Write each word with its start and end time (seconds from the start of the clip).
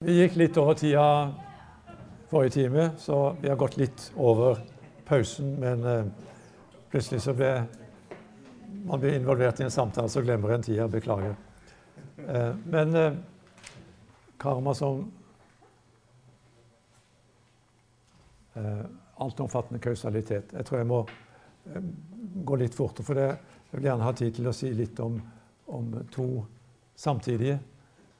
Vi 0.00 0.14
gikk 0.16 0.38
litt 0.40 0.56
over 0.56 0.78
tida 0.80 1.34
forrige 2.30 2.54
time, 2.54 2.90
så 2.98 3.36
vi 3.40 3.48
har 3.50 3.56
gått 3.60 3.74
litt 3.76 4.06
over 4.16 4.56
pausen. 5.04 5.50
Men 5.60 5.82
eh, 5.84 6.06
plutselig 6.88 7.18
så 7.20 7.34
ble 7.36 7.50
man 8.86 9.02
blir 9.02 9.18
involvert 9.18 9.60
i 9.60 9.66
en 9.66 9.74
samtale, 9.74 10.08
så 10.08 10.22
glemmer 10.24 10.54
en 10.54 10.64
tida. 10.64 10.86
Beklager. 10.88 11.34
Eh, 12.16 12.56
men 12.72 12.96
eh, 12.96 13.18
karma 14.40 14.74
som 14.74 15.02
eh, 18.54 18.88
altomfattende 19.20 19.82
kausalitet. 19.84 20.56
Jeg 20.56 20.70
tror 20.70 20.80
jeg 20.80 20.90
må 20.94 21.02
gå 22.48 22.60
litt 22.64 22.80
fortere, 22.80 23.04
for 23.04 23.20
det. 23.20 23.28
jeg 23.68 23.76
vil 23.76 23.90
gjerne 23.90 24.08
ha 24.08 24.16
tid 24.16 24.32
til 24.40 24.48
å 24.48 24.56
si 24.62 24.72
litt 24.80 25.04
om, 25.04 25.20
om 25.76 25.92
to 26.16 26.30
samtidige 26.96 27.60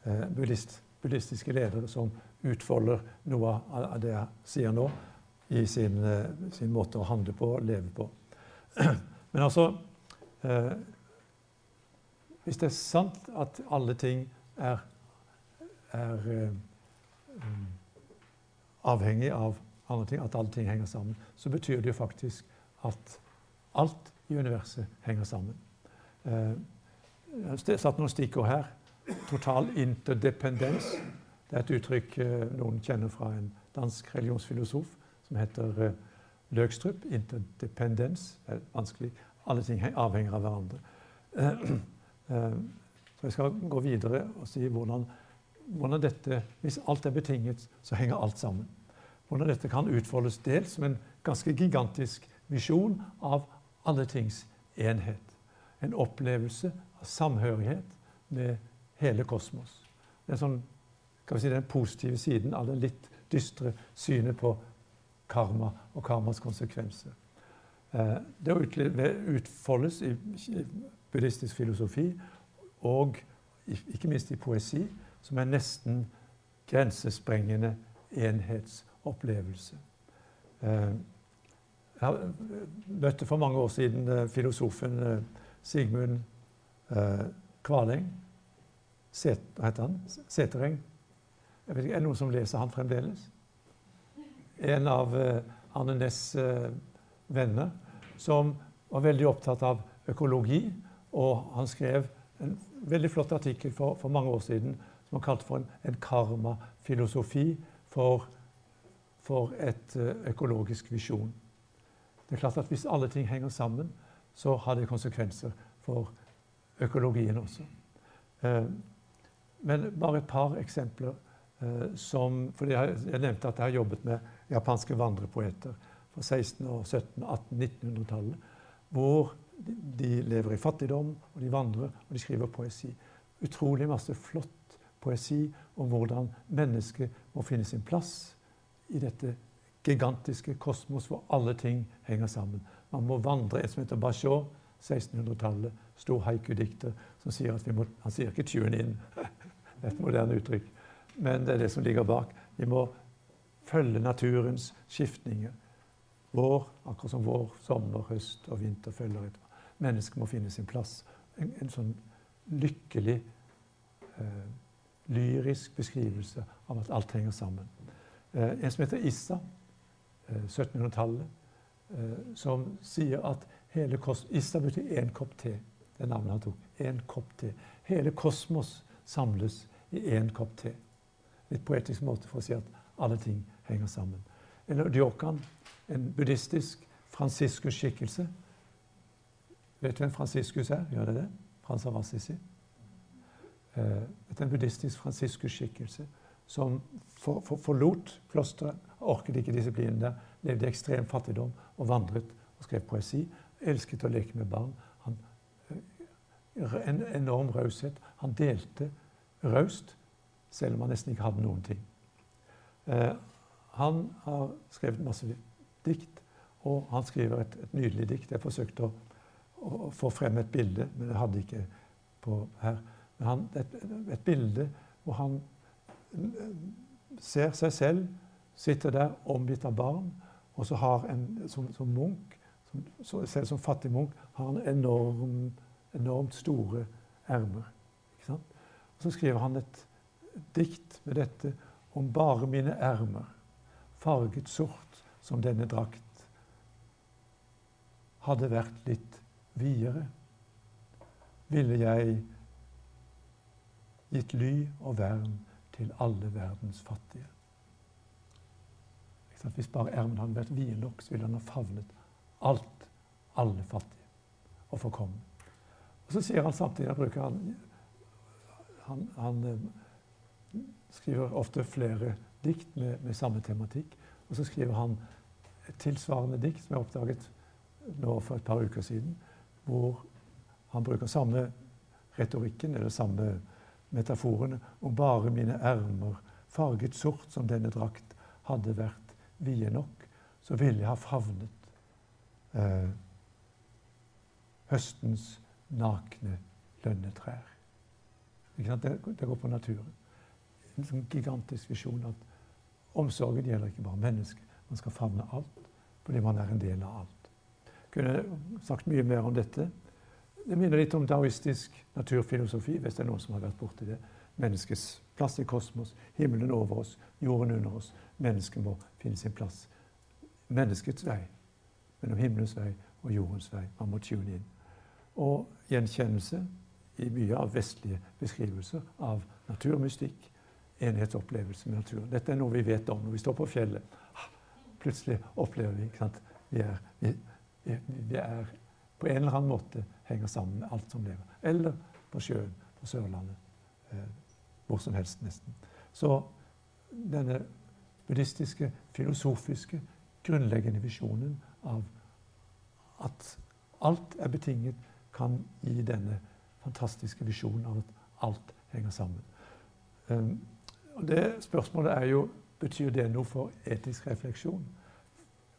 eh, 0.04 0.28
buddhist 0.28 0.82
buddhistiske 1.02 1.52
ledere 1.52 1.88
som 1.88 2.10
utfolder 2.42 3.00
noe 3.32 3.54
av 3.72 4.00
det 4.00 4.12
jeg 4.12 4.26
sier 4.54 4.74
nå, 4.74 4.88
i 5.50 5.64
sin, 5.66 5.98
eh, 6.04 6.30
sin 6.54 6.70
måte 6.72 7.00
å 7.00 7.06
handle 7.08 7.34
på 7.34 7.54
og 7.56 7.64
leve 7.66 7.90
på. 7.94 8.06
Men 9.32 9.42
altså 9.42 9.64
eh, 10.46 10.72
Hvis 12.44 12.56
det 12.56 12.68
er 12.68 12.74
sant 12.74 13.26
at 13.36 13.58
alle 13.70 13.94
ting 13.98 14.22
er, 14.56 14.78
er 15.92 16.30
eh, 16.36 16.54
avhengig 18.84 19.32
av 19.34 19.58
andre 19.90 20.06
ting, 20.06 20.22
at 20.22 20.34
alle 20.38 20.50
ting 20.54 20.70
henger 20.70 20.86
sammen, 20.86 21.16
så 21.36 21.50
betyr 21.50 21.82
det 21.82 21.92
jo 21.92 21.98
faktisk 21.98 22.46
at 22.86 23.18
alt 23.74 24.12
i 24.28 24.38
universet 24.38 24.86
henger 25.02 25.24
sammen. 25.24 25.56
Eh, 26.24 26.54
jeg 27.30 27.50
har 27.50 27.76
satt 27.78 27.98
noen 27.98 28.10
stikkord 28.10 28.48
her 28.48 28.70
total 29.30 29.68
interdependens. 29.76 30.92
Det 31.50 31.56
er 31.56 31.64
et 31.64 31.72
uttrykk 31.78 32.18
eh, 32.22 32.46
noen 32.58 32.80
kjenner 32.84 33.10
fra 33.10 33.32
en 33.34 33.50
dansk 33.74 34.14
religionsfilosof 34.14 34.86
som 35.28 35.38
heter 35.40 35.82
eh, 35.86 35.96
Løgstrup. 36.50 37.04
Interdependens. 37.10 38.38
Det 38.46 38.54
er 38.54 38.60
vanskelig. 38.74 39.10
Alle 39.46 39.62
ting 39.62 39.82
avhenger 39.82 40.36
av 40.38 40.46
hverandre. 40.46 40.84
Eh, 42.30 42.52
så 43.18 43.26
jeg 43.26 43.32
skal 43.34 43.56
gå 43.72 43.80
videre 43.82 44.20
og 44.38 44.46
si 44.46 44.60
hvordan, 44.70 45.02
hvordan 45.66 46.02
dette 46.02 46.36
Hvis 46.60 46.76
alt 46.88 47.06
er 47.06 47.10
betinget, 47.10 47.64
så 47.82 47.94
henger 47.98 48.16
alt 48.22 48.38
sammen. 48.38 48.68
Hvordan 49.28 49.48
dette 49.48 49.68
kan 49.68 49.90
utfoldes 49.90 50.38
dels 50.38 50.76
som 50.76 50.84
en 50.84 50.94
ganske 51.26 51.52
gigantisk 51.52 52.28
visjon 52.46 53.02
av 53.22 53.48
alle 53.84 54.06
tings 54.06 54.46
enhet. 54.76 55.36
En 55.82 55.94
opplevelse 55.94 56.72
av 57.00 57.04
samhørighet 57.04 57.98
med 58.28 58.56
hele 59.00 59.24
kosmos. 59.24 59.80
Det 60.26 60.36
er 60.36 60.40
sånn, 60.40 60.60
si, 61.30 61.48
den 61.48 61.66
positive 61.68 62.18
siden 62.18 62.54
av 62.54 62.68
det 62.68 62.76
litt 62.82 63.08
dystre 63.30 63.72
synet 63.94 64.36
på 64.38 64.52
karma 65.30 65.70
og 65.94 66.04
karmas 66.04 66.40
konsekvenser. 66.42 67.12
Eh, 67.92 68.16
det 68.38 69.14
utfoldes 69.26 70.02
i 70.02 70.16
buddhistisk 71.12 71.56
filosofi 71.56 72.12
og 72.80 73.18
ikke 73.66 74.08
minst 74.08 74.30
i 74.30 74.36
poesi, 74.36 74.84
som 75.22 75.38
er 75.38 75.44
nesten 75.44 76.04
grensesprengende 76.70 77.74
enhetsopplevelse. 78.12 79.78
Eh, 80.62 80.92
jeg 82.00 82.32
møtte 82.86 83.26
for 83.26 83.36
mange 83.36 83.58
år 83.58 83.68
siden 83.68 84.08
eh, 84.08 84.28
filosofen 84.28 85.24
Sigmund 85.62 86.20
Kvaleng 87.62 88.06
Set, 89.10 89.42
hva 89.56 89.68
heter 89.68 89.88
han? 89.88 89.96
Setereng. 90.30 90.78
Jeg 91.66 91.76
vet 91.76 91.84
ikke, 91.84 91.94
Er 91.94 92.00
det 92.00 92.06
noen 92.06 92.18
som 92.18 92.30
leser 92.30 92.58
han 92.58 92.70
fremdeles? 92.70 93.26
En 94.60 94.88
av 94.90 95.14
uh, 95.14 95.40
Arne 95.74 95.96
Næss' 95.98 96.36
uh, 96.38 96.70
venner 97.28 97.70
som 98.20 98.54
var 98.90 99.04
veldig 99.06 99.26
opptatt 99.28 99.62
av 99.66 99.80
økologi. 100.10 100.64
Og 101.12 101.52
han 101.56 101.66
skrev 101.66 102.06
en 102.40 102.56
veldig 102.90 103.10
flott 103.10 103.32
artikkel 103.32 103.72
for, 103.74 103.96
for 103.98 104.12
mange 104.12 104.30
år 104.30 104.44
siden 104.46 104.76
som 105.08 105.18
han 105.18 105.24
kalte 105.24 105.46
for 105.46 105.58
en, 105.58 105.66
en 105.84 105.98
karmafilosofi 106.02 107.56
for, 107.90 108.28
for 109.26 109.54
et 109.58 109.96
uh, 109.98 110.12
økologisk 110.30 110.92
visjon. 110.92 111.32
Det 112.28 112.36
er 112.36 112.44
klart 112.44 112.60
at 112.62 112.68
Hvis 112.70 112.86
alle 112.86 113.08
ting 113.08 113.26
henger 113.28 113.48
sammen, 113.48 113.90
så 114.34 114.54
har 114.56 114.74
det 114.74 114.88
konsekvenser 114.88 115.50
for 115.82 116.12
økologien 116.80 117.38
også. 117.38 117.66
Men 119.62 119.90
bare 120.00 120.18
et 120.18 120.28
par 120.28 120.56
eksempler. 120.60 121.14
Eh, 121.60 121.94
som, 121.96 122.46
fordi 122.56 122.72
jeg, 122.72 123.20
nevnte 123.20 123.48
at 123.48 123.58
jeg 123.58 123.66
har 123.66 123.74
jobbet 123.74 124.04
med 124.04 124.30
japanske 124.50 124.96
vandrepoeter 124.98 125.74
fra 126.14 126.22
16-, 126.24 126.66
og 126.66 126.86
17-, 126.86 127.24
18-, 127.24 127.64
1900-tallet. 127.66 128.48
Hvor 128.88 129.34
de, 129.98 130.22
lever 130.22 130.52
i 130.52 130.60
fattigdom, 130.60 131.12
og 131.34 131.42
de 131.42 131.52
vandrer, 131.52 131.92
og 132.08 132.14
de 132.16 132.18
skriver 132.18 132.46
poesi. 132.46 132.94
Utrolig 133.44 133.88
masse 133.88 134.14
flott 134.14 134.78
poesi 135.00 135.46
om 135.76 135.88
hvordan 135.88 136.28
mennesket 136.48 137.12
må 137.34 137.44
finne 137.44 137.64
sin 137.64 137.84
plass 137.84 138.34
i 138.88 139.00
dette 139.00 139.34
gigantiske 139.84 140.54
kosmos 140.60 141.06
hvor 141.08 141.22
alle 141.32 141.54
ting 141.54 141.84
henger 142.08 142.26
sammen. 142.26 142.60
Man 142.92 143.06
må 143.06 143.18
vandre. 143.18 143.62
En 143.62 143.68
som 143.68 143.82
heter 143.82 144.00
Bashar, 144.00 144.44
1600-tallet, 144.80 145.72
stor 145.96 146.20
haiku-dikter, 146.24 146.92
som 147.22 147.32
sier 147.32 147.54
at 147.54 147.66
vi 147.66 147.74
må 147.76 147.84
Han 148.02 148.12
sier 148.12 148.30
ikke 148.30 148.42
'tune 148.42 148.78
in', 148.80 148.96
et 149.84 150.00
moderne 150.00 150.36
uttrykk. 150.36 150.66
Men 151.16 151.46
det 151.46 151.54
er 151.54 151.64
det 151.64 151.70
som 151.70 151.84
ligger 151.84 152.02
bak. 152.02 152.34
Vi 152.56 152.68
må 152.68 152.86
følge 153.68 154.00
naturens 154.00 154.74
skiftninger. 154.88 155.52
Vår, 156.32 156.70
akkurat 156.86 157.10
som 157.10 157.26
vår, 157.26 157.48
sommer, 157.62 158.04
høst 158.08 158.48
og 158.48 158.60
vinter 158.60 158.94
følger 158.94 159.26
etter. 159.26 159.46
Mennesket 159.78 160.20
må 160.20 160.26
finne 160.30 160.50
sin 160.50 160.66
plass. 160.66 161.00
En, 161.40 161.52
en 161.62 161.72
sånn 161.72 161.94
lykkelig, 162.50 163.16
eh, 164.18 164.44
lyrisk 165.10 165.74
beskrivelse 165.76 166.44
av 166.68 166.82
at 166.82 166.90
alt 166.94 167.12
henger 167.16 167.34
sammen. 167.34 167.68
Eh, 168.32 168.50
en 168.50 168.70
som 168.70 168.84
heter 168.84 169.06
Issa, 169.06 169.40
eh, 170.28 170.44
1700-tallet, 170.46 171.26
eh, 171.90 172.34
som 172.34 172.78
sier 172.82 173.24
at 173.26 173.46
hele 173.74 173.98
kosmos 173.98 174.30
Issa 174.30 174.60
betyr 174.60 175.00
én 175.00 175.10
kopp 175.12 175.36
te. 175.38 175.56
Det 175.96 176.06
er 176.06 176.12
navnet 176.12 176.30
han 176.30 176.40
tok. 176.40 176.56
Én 176.78 177.00
kopp 177.06 177.36
te. 177.36 177.52
Hele 177.84 178.10
kosmos 178.10 178.84
samles 179.04 179.66
i 179.92 180.04
én 180.16 180.30
kopp 180.34 180.56
te. 180.56 180.74
Litt 181.50 181.64
poetisk 181.66 182.04
måte 182.06 182.28
for 182.30 182.40
å 182.40 182.44
si 182.44 182.54
at 182.54 182.66
alle 183.00 183.18
ting 183.18 183.40
henger 183.68 183.90
sammen. 183.90 184.20
Eller 184.68 184.88
Dyokan, 184.88 185.40
en 185.90 186.12
buddhistisk 186.16 186.86
fransiskus-skikkelse. 187.10 188.28
Vet 189.80 189.96
du 189.96 190.04
hvem 190.04 190.12
Fransiskus 190.14 190.70
er? 190.70 190.84
Gjør 190.92 191.10
det 191.10 191.14
det? 191.14 191.26
Frans 191.66 191.86
av 191.86 191.96
Assisi. 191.98 192.36
Eh, 193.74 194.02
en 194.40 194.50
buddhistisk 194.50 194.98
fransiskus-skikkelse 194.98 196.06
som 196.46 196.80
for, 197.14 197.40
for, 197.46 197.56
forlot 197.56 198.20
klosteret, 198.32 198.76
orket 199.00 199.36
ikke 199.36 199.52
disiplinen 199.54 200.00
der, 200.00 200.16
levde 200.42 200.66
i 200.66 200.68
ekstrem 200.68 201.06
fattigdom 201.06 201.52
og 201.76 201.88
vandret 201.88 202.32
og 202.58 202.66
skrev 202.66 202.82
poesi. 202.90 203.24
Elsket 203.60 204.04
å 204.04 204.10
leke 204.10 204.38
med 204.38 204.50
barn. 204.50 204.72
Han, 205.04 205.18
eh, 205.70 206.74
en 206.88 207.02
enorm 207.14 207.52
raushet. 207.54 208.00
Han 208.24 208.34
delte 208.38 208.90
raust, 209.44 209.96
selv 210.50 210.74
om 210.74 210.80
han 210.80 210.90
nesten 210.94 211.12
ikke 211.12 211.22
hadde 211.22 211.44
noen 211.44 211.62
ting. 211.62 211.80
Eh, 212.86 213.12
han 213.78 214.00
har 214.24 214.50
skrevet 214.70 215.04
masse 215.04 215.28
dikt, 215.86 216.22
og 216.68 216.88
han 216.90 217.04
skriver 217.04 217.40
et, 217.40 217.56
et 217.62 217.74
nydelig 217.74 218.08
dikt. 218.08 218.32
Jeg 218.32 218.42
forsøkte 218.42 218.88
å, 218.88 218.90
å, 219.60 219.90
få 219.96 220.10
frem 220.12 220.38
et 220.38 220.50
bilde, 220.52 220.88
men 220.96 221.12
jeg 221.12 221.20
hadde 221.20 221.44
ikke 221.44 221.62
på 222.20 222.40
her. 222.60 222.80
Han, 223.20 223.46
et, 223.56 223.76
et 224.12 224.24
bilde 224.24 224.68
hvor 225.04 225.16
han 225.20 225.38
eh, 226.16 226.50
ser 227.20 227.54
seg 227.56 227.72
selv 227.72 228.08
sitter 228.60 228.90
der 228.90 229.10
omgitt 229.24 229.64
av 229.64 229.72
barn, 229.76 230.10
og 230.54 230.66
så 230.66 230.76
har 230.76 231.06
en 231.08 231.48
som, 231.48 231.72
som 231.72 231.88
munk, 231.88 232.36
som, 233.02 233.26
selv 233.26 233.46
som 233.48 233.58
fattig 233.58 233.90
munk, 233.92 234.12
har 234.36 234.50
han 234.50 234.60
enorm, 234.68 235.52
enormt 235.96 236.34
store 236.36 236.84
ermer. 237.28 237.70
Så 239.00 239.10
skriver 239.10 239.40
han 239.40 239.56
et 239.56 239.86
dikt 240.54 241.00
med 241.04 241.16
dette 241.16 241.52
om 241.98 242.12
bare 242.12 242.46
mine 242.46 242.76
ermer, 242.78 243.26
farget 243.98 244.48
sort 244.48 245.00
som 245.24 245.42
denne 245.42 245.66
drakt, 245.68 246.24
hadde 248.24 248.50
vært 248.52 248.88
litt 248.88 249.20
videre, 249.58 250.04
ville 251.50 251.78
jeg 251.80 252.18
gitt 254.10 254.34
ly 254.36 254.54
og 254.80 254.98
vern 255.00 255.38
til 255.74 255.90
alle 256.02 256.30
verdens 256.34 256.82
fattige. 256.84 257.26
Hvis 259.40 259.70
bare 259.72 259.94
ermen 259.96 260.18
hadde 260.20 260.36
vært 260.36 260.52
vide 260.52 260.76
nok, 260.76 261.00
så 261.00 261.14
ville 261.14 261.24
han 261.24 261.38
ha 261.38 261.40
favnet 261.46 261.94
alt, 262.44 262.86
alle 263.40 263.64
fattige, 263.70 264.08
og 264.68 264.82
forkomne. 264.82 265.20
Og 266.06 266.12
så 266.12 266.22
sier 266.26 266.44
han 266.44 266.52
samtidig, 266.54 266.90
da 266.90 266.96
bruker 266.98 267.24
han 267.24 267.38
han, 268.90 269.06
han, 269.16 269.70
skriver 270.90 271.34
ofte 271.38 271.62
flere 271.64 272.14
dikt 272.42 272.72
med, 272.74 272.96
med, 273.04 273.14
samme 273.14 273.40
tematikk. 273.46 273.94
Og 274.28 274.36
så 274.36 274.44
skriver 274.44 274.74
han 274.74 274.96
et 275.68 275.76
tilsvarende 275.78 276.40
dikt 276.42 276.64
som 276.64 276.74
jeg 276.74 276.82
oppdaget 276.82 277.28
nå 278.02 278.16
for 278.26 278.36
et 278.40 278.46
par 278.46 278.62
uker 278.62 278.82
siden, 278.82 279.14
hvor 279.64 280.00
han 280.72 280.84
bruker 280.84 281.06
samme 281.06 281.44
retorikken, 282.18 282.74
eller 282.74 282.90
samme 282.90 283.28
metaforene, 283.90 284.58
om 284.80 284.94
bare 284.96 285.30
mine 285.30 285.58
ermer, 285.62 286.18
farget 286.48 286.94
sort 286.94 287.30
som 287.30 287.46
denne 287.46 287.70
drakt, 287.70 288.16
hadde 288.50 288.74
vært 288.78 289.14
vide 289.38 289.70
nok, 289.70 290.06
så 290.42 290.58
ville 290.58 290.82
jeg 290.82 290.90
ha 290.90 290.96
favnet 290.98 291.70
eh, 292.58 292.90
høstens 294.70 295.36
nakne 295.70 296.38
lønnetrær. 296.84 297.59
Det, 298.64 298.98
det, 299.18 299.26
går 299.26 299.34
på 299.34 299.48
naturen. 299.48 299.92
En 300.76 300.84
sånn 300.84 301.06
gigantisk 301.10 301.70
visjon 301.70 302.02
at 302.08 302.26
omsorgen 303.00 303.46
gjelder 303.46 303.70
ikke 303.70 303.84
bare 303.86 304.02
mennesket. 304.02 304.58
Man 304.68 304.80
skal 304.80 304.94
favne 304.94 305.26
alt 305.32 305.66
fordi 306.04 306.20
man 306.24 306.38
er 306.42 306.48
en 306.50 306.60
del 306.60 306.82
av 306.82 307.02
alt. 307.02 307.28
Jeg 307.70 307.90
kunne 307.94 308.60
sagt 308.66 308.86
mye 308.90 309.02
mer 309.06 309.26
om 309.28 309.34
dette. 309.34 309.68
Det 310.46 310.56
minner 310.58 310.80
litt 310.80 310.94
om 310.96 311.04
daoistisk 311.06 311.76
naturfilosofi, 311.94 312.78
hvis 312.78 312.96
det 312.96 313.04
er 313.04 313.10
noen 313.10 313.20
som 313.22 313.36
har 313.36 313.44
vært 313.44 313.58
borti 313.60 313.86
det. 313.86 313.98
Menneskets 314.40 314.86
plass 315.16 315.38
i 315.38 315.44
kosmos, 315.44 315.92
himmelen 316.16 316.50
over 316.56 316.80
oss, 316.82 316.96
jorden 317.20 317.52
under 317.58 317.76
oss. 317.76 317.92
Mennesket 318.18 318.64
må 318.64 318.74
finne 318.98 319.20
sin 319.20 319.36
plass. 319.36 319.66
Menneskets 320.48 321.06
vei 321.06 321.20
mellom 322.00 322.18
himmelens 322.18 322.56
vei 322.56 322.72
og 323.02 323.12
jordens 323.12 323.52
vei. 323.52 323.64
Man 323.78 323.92
må 323.92 323.98
tune 323.98 324.38
inn. 324.38 324.46
Og 325.20 325.46
gjenkjennelse 325.68 326.40
i 327.00 327.10
mye 327.10 327.36
av 327.36 327.54
vestlige 327.54 328.00
beskrivelser 328.20 328.82
av 329.06 329.22
naturmystikk, 329.48 330.30
enhetsopplevelse 330.80 331.68
med 331.68 331.78
naturen. 331.78 332.08
Dette 332.10 332.32
er 332.32 332.38
noe 332.40 332.54
vi 332.54 332.64
vet 332.64 332.88
om 332.92 333.02
når 333.04 333.16
vi 333.16 333.22
står 333.22 333.36
på 333.36 333.48
fjellet. 333.50 333.98
Plutselig 334.80 335.18
opplever 335.36 335.76
vi 335.76 335.90
at 336.00 336.20
vi 336.50 336.64
vi, 337.00 337.76
vi 338.08 338.16
er 338.16 338.46
på 338.98 339.06
en 339.06 339.16
eller 339.16 339.36
annen 339.36 339.48
måte 339.48 339.84
henger 340.04 340.26
sammen 340.26 340.58
med 340.60 340.72
alt 340.72 340.90
som 340.90 341.04
lever. 341.04 341.24
Eller 341.42 341.76
på 342.10 342.20
sjøen 342.20 342.52
på 342.80 342.86
Sørlandet. 342.86 343.36
Eh, 343.92 344.08
hvor 344.66 344.78
som 344.78 344.94
helst, 344.94 345.22
nesten. 345.22 345.54
Så 345.92 346.22
denne 346.90 347.40
buddhistiske, 348.06 348.72
filosofiske, 348.92 349.80
grunnleggende 350.24 350.80
visjonen 350.82 351.42
av 351.62 351.82
at 353.04 353.38
alt 353.80 354.16
er 354.18 354.28
betinget, 354.28 354.74
kan 355.12 355.40
gi 355.62 355.82
denne 355.82 356.20
fantastiske 356.64 357.24
visjonen 357.24 357.66
av 357.66 357.78
at 357.78 357.94
alt 358.28 358.54
henger 358.72 358.90
sammen. 358.90 359.22
Um, 360.08 360.40
og 360.94 361.08
det 361.08 361.24
Spørsmålet 361.40 361.92
er 361.92 362.04
jo 362.04 362.28
betyr 362.60 362.90
det 362.90 363.08
noe 363.12 363.24
for 363.24 363.50
etisk 363.66 364.06
refleksjon. 364.06 364.64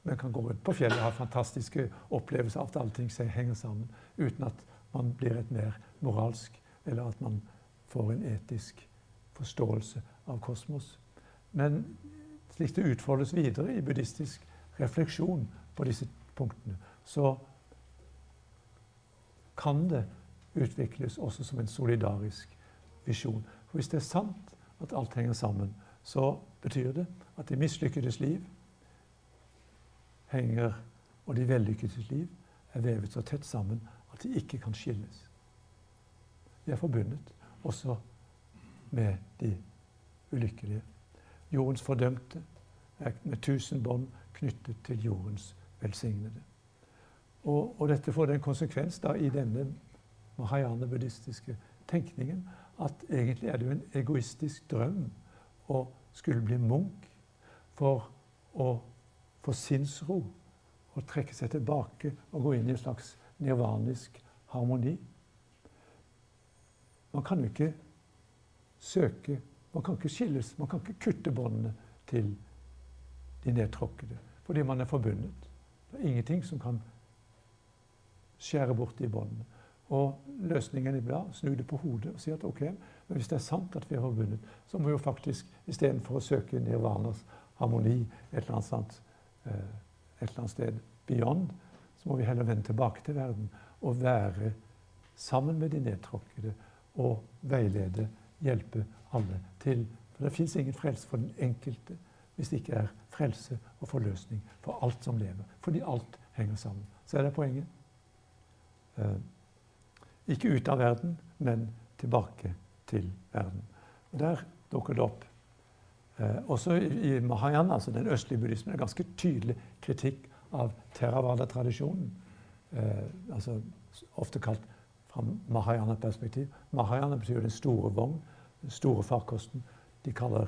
Man 0.04 0.18
kan 0.18 0.32
gå 0.32 0.44
ut 0.50 0.64
på 0.64 0.74
fjellet 0.74 0.98
og 0.98 1.04
ha 1.04 1.10
fantastiske 1.10 1.88
opplevelser 2.10 2.62
av 2.62 2.70
at 2.70 2.78
allting 2.82 3.10
henger 3.10 3.54
sammen, 3.54 3.90
uten 4.18 4.44
at 4.44 4.64
man 4.94 5.14
blir 5.14 5.38
et 5.38 5.52
mer 5.52 5.78
moralsk, 6.00 6.62
eller 6.86 7.10
at 7.10 7.22
man 7.22 7.42
får 7.88 8.12
en 8.12 8.24
etisk 8.24 8.88
forståelse 9.34 10.02
av 10.28 10.40
kosmos. 10.40 11.00
Men 11.52 11.86
slik 12.56 12.76
det 12.76 12.86
utfoldes 12.86 13.36
videre 13.36 13.76
i 13.76 13.82
buddhistisk 13.82 14.46
refleksjon 14.80 15.48
på 15.76 15.84
disse 15.84 16.08
punktene, 16.36 16.78
så 17.06 17.36
kan 19.58 19.90
det 19.90 20.06
utvikles 20.56 21.18
også 21.18 21.44
som 21.44 21.60
en 21.60 21.68
solidarisk 21.68 22.58
visjon. 23.06 23.46
For 23.68 23.78
hvis 23.78 23.88
det 23.88 23.98
er 23.98 24.08
sant 24.08 24.56
at 24.82 24.94
alt 24.98 25.16
henger 25.16 25.34
sammen, 25.34 25.76
så 26.04 26.38
betyr 26.62 26.92
det 26.92 27.06
at 27.38 27.50
de 27.50 27.56
mislykkedes 27.56 28.20
liv 28.20 28.46
henger, 30.32 30.74
og 31.26 31.36
de 31.36 31.48
vellykkedes 31.48 32.10
liv 32.10 32.28
er 32.74 32.82
vevet 32.82 33.14
så 33.14 33.22
tett 33.22 33.46
sammen 33.46 33.82
at 34.14 34.24
de 34.24 34.36
ikke 34.36 34.58
kan 34.58 34.74
skilles. 34.74 35.30
De 36.66 36.72
er 36.72 36.76
forbundet 36.76 37.34
også 37.64 37.96
med 38.92 39.18
de 39.40 39.58
ulykkelige. 40.32 40.82
Jordens 41.52 41.82
fordømte 41.82 42.44
er 43.00 43.12
med 43.24 43.38
tusen 43.38 43.84
bånd 43.84 44.08
knyttet 44.34 44.76
til 44.86 45.04
jordens 45.04 45.56
velsignede. 45.82 46.42
Og, 47.44 47.82
og, 47.82 47.90
dette 47.90 48.14
får 48.14 48.26
den 48.26 48.40
konsekvens 48.40 49.00
da 49.00 49.14
i 49.14 49.30
denne 49.30 49.66
mahayana-buddhistiske 50.42 51.56
tenkningen 51.90 52.44
at 52.82 53.06
egentlig 53.10 53.50
er 53.50 53.58
det 53.58 53.68
jo 53.68 53.76
en 53.76 53.84
egoistisk 53.94 54.66
drøm 54.72 55.06
å 55.70 55.84
skulle 56.14 56.44
bli 56.46 56.58
munk 56.58 57.08
for 57.78 58.10
å 58.54 58.72
få 59.46 59.54
sinnsro 59.56 60.20
og 60.92 61.06
trekke 61.08 61.36
seg 61.36 61.54
tilbake 61.54 62.12
og 62.32 62.48
gå 62.48 62.56
inn 62.58 62.68
i 62.70 62.76
en 62.76 62.82
slags 62.82 63.16
nirvanisk 63.42 64.20
harmoni. 64.52 64.98
Man 67.14 67.24
kan 67.24 67.40
jo 67.40 67.52
ikke 67.52 67.72
søke 68.82 69.40
Man 69.72 69.84
kan 69.84 69.96
ikke 69.96 70.10
skilles, 70.12 70.58
man 70.60 70.68
kan 70.68 70.82
ikke 70.82 71.00
kutte 71.00 71.32
båndene 71.32 71.70
til 72.10 72.34
de 73.44 73.54
nedtråkkede 73.56 74.18
fordi 74.44 74.64
man 74.68 74.82
er 74.82 74.86
forbundet. 74.86 75.46
Det 75.92 76.00
er 76.00 76.10
ingenting 76.10 76.42
som 76.44 76.60
kan 76.60 76.82
skjære 78.42 78.76
bort 78.76 79.00
de 79.00 79.08
båndene. 79.08 79.46
Og 79.92 80.16
løsningen 80.48 80.96
er 80.96 81.14
å 81.18 81.26
snu 81.36 81.52
det 81.56 81.68
på 81.68 81.80
hodet 81.82 82.14
og 82.14 82.22
si 82.24 82.32
at 82.32 82.44
ok, 82.48 82.62
men 83.08 83.18
hvis 83.20 83.28
det 83.28 83.38
er 83.38 83.44
sant 83.44 83.76
at 83.76 83.90
vi 83.90 83.98
er 83.98 84.04
forbundet, 84.04 84.40
så 84.68 84.80
må 84.80 84.88
vi 84.88 84.96
jo 84.96 85.02
faktisk 85.04 85.50
istedenfor 85.68 86.18
å 86.18 86.24
søke 86.24 86.62
nirvanas 86.64 87.26
harmoni 87.60 87.98
et 88.32 88.40
eller 88.40 88.56
annet, 88.56 88.70
sant, 88.70 89.02
eh, 89.46 89.74
et 90.22 90.30
eller 90.30 90.46
annet 90.46 90.54
sted 90.54 90.80
beyond, 91.08 91.52
så 92.00 92.10
må 92.10 92.18
vi 92.18 92.26
heller 92.26 92.48
vende 92.48 92.66
tilbake 92.70 93.04
til 93.06 93.18
verden 93.20 93.50
og 93.82 94.00
være 94.02 94.54
sammen 95.16 95.60
med 95.60 95.70
de 95.70 95.80
nedtråkkede 95.80 96.54
og 97.04 97.20
veilede, 97.42 98.08
hjelpe 98.42 98.86
alle 99.14 99.42
til. 99.60 99.84
For 100.16 100.26
det 100.26 100.34
fins 100.34 100.56
ingen 100.56 100.74
frelse 100.74 101.08
for 101.08 101.22
den 101.22 101.36
enkelte 101.38 101.98
hvis 102.36 102.50
det 102.50 102.62
ikke 102.62 102.80
er 102.80 102.88
frelse 103.12 103.60
og 103.80 103.92
forløsning 103.92 104.42
for 104.64 104.80
alt 104.82 105.04
som 105.04 105.20
lever. 105.20 105.44
Fordi 105.62 105.84
alt 105.86 106.20
henger 106.34 106.56
sammen. 106.56 106.88
Så 107.06 107.18
er 107.18 107.28
det 107.28 107.34
poenget. 107.34 107.68
Ikke 110.32 110.56
ut 110.56 110.72
av 110.72 110.80
verden, 110.80 111.18
men 111.40 111.68
tilbake 112.00 112.54
til 112.88 113.12
verden. 113.34 113.62
Og 114.12 114.20
Der 114.20 114.44
dukker 114.72 114.94
det 114.94 115.04
opp 115.04 115.26
eh, 116.20 116.40
også 116.48 116.76
i 116.80 117.20
Mahayana, 117.20 117.74
altså 117.74 117.92
den 117.92 118.08
østlige 118.08 118.40
buddhismen, 118.40 118.74
en 118.74 118.80
ganske 118.80 119.06
tydelig 119.18 119.56
kritikk 119.82 120.30
av 120.54 120.72
Theravada-tradisjonen. 120.96 122.12
Eh, 122.72 123.34
altså 123.34 123.60
ofte 124.16 124.40
kalt 124.40 124.64
fra 125.12 125.24
Mahayana-perspektiv. 125.48 126.48
Mahayana 126.72 127.16
betyr 127.16 127.42
den 127.42 127.50
store 127.50 127.92
vogn, 127.92 128.22
den 128.62 128.70
store 128.70 129.04
farkosten. 129.04 129.64
De 130.06 130.14
kaller 130.14 130.48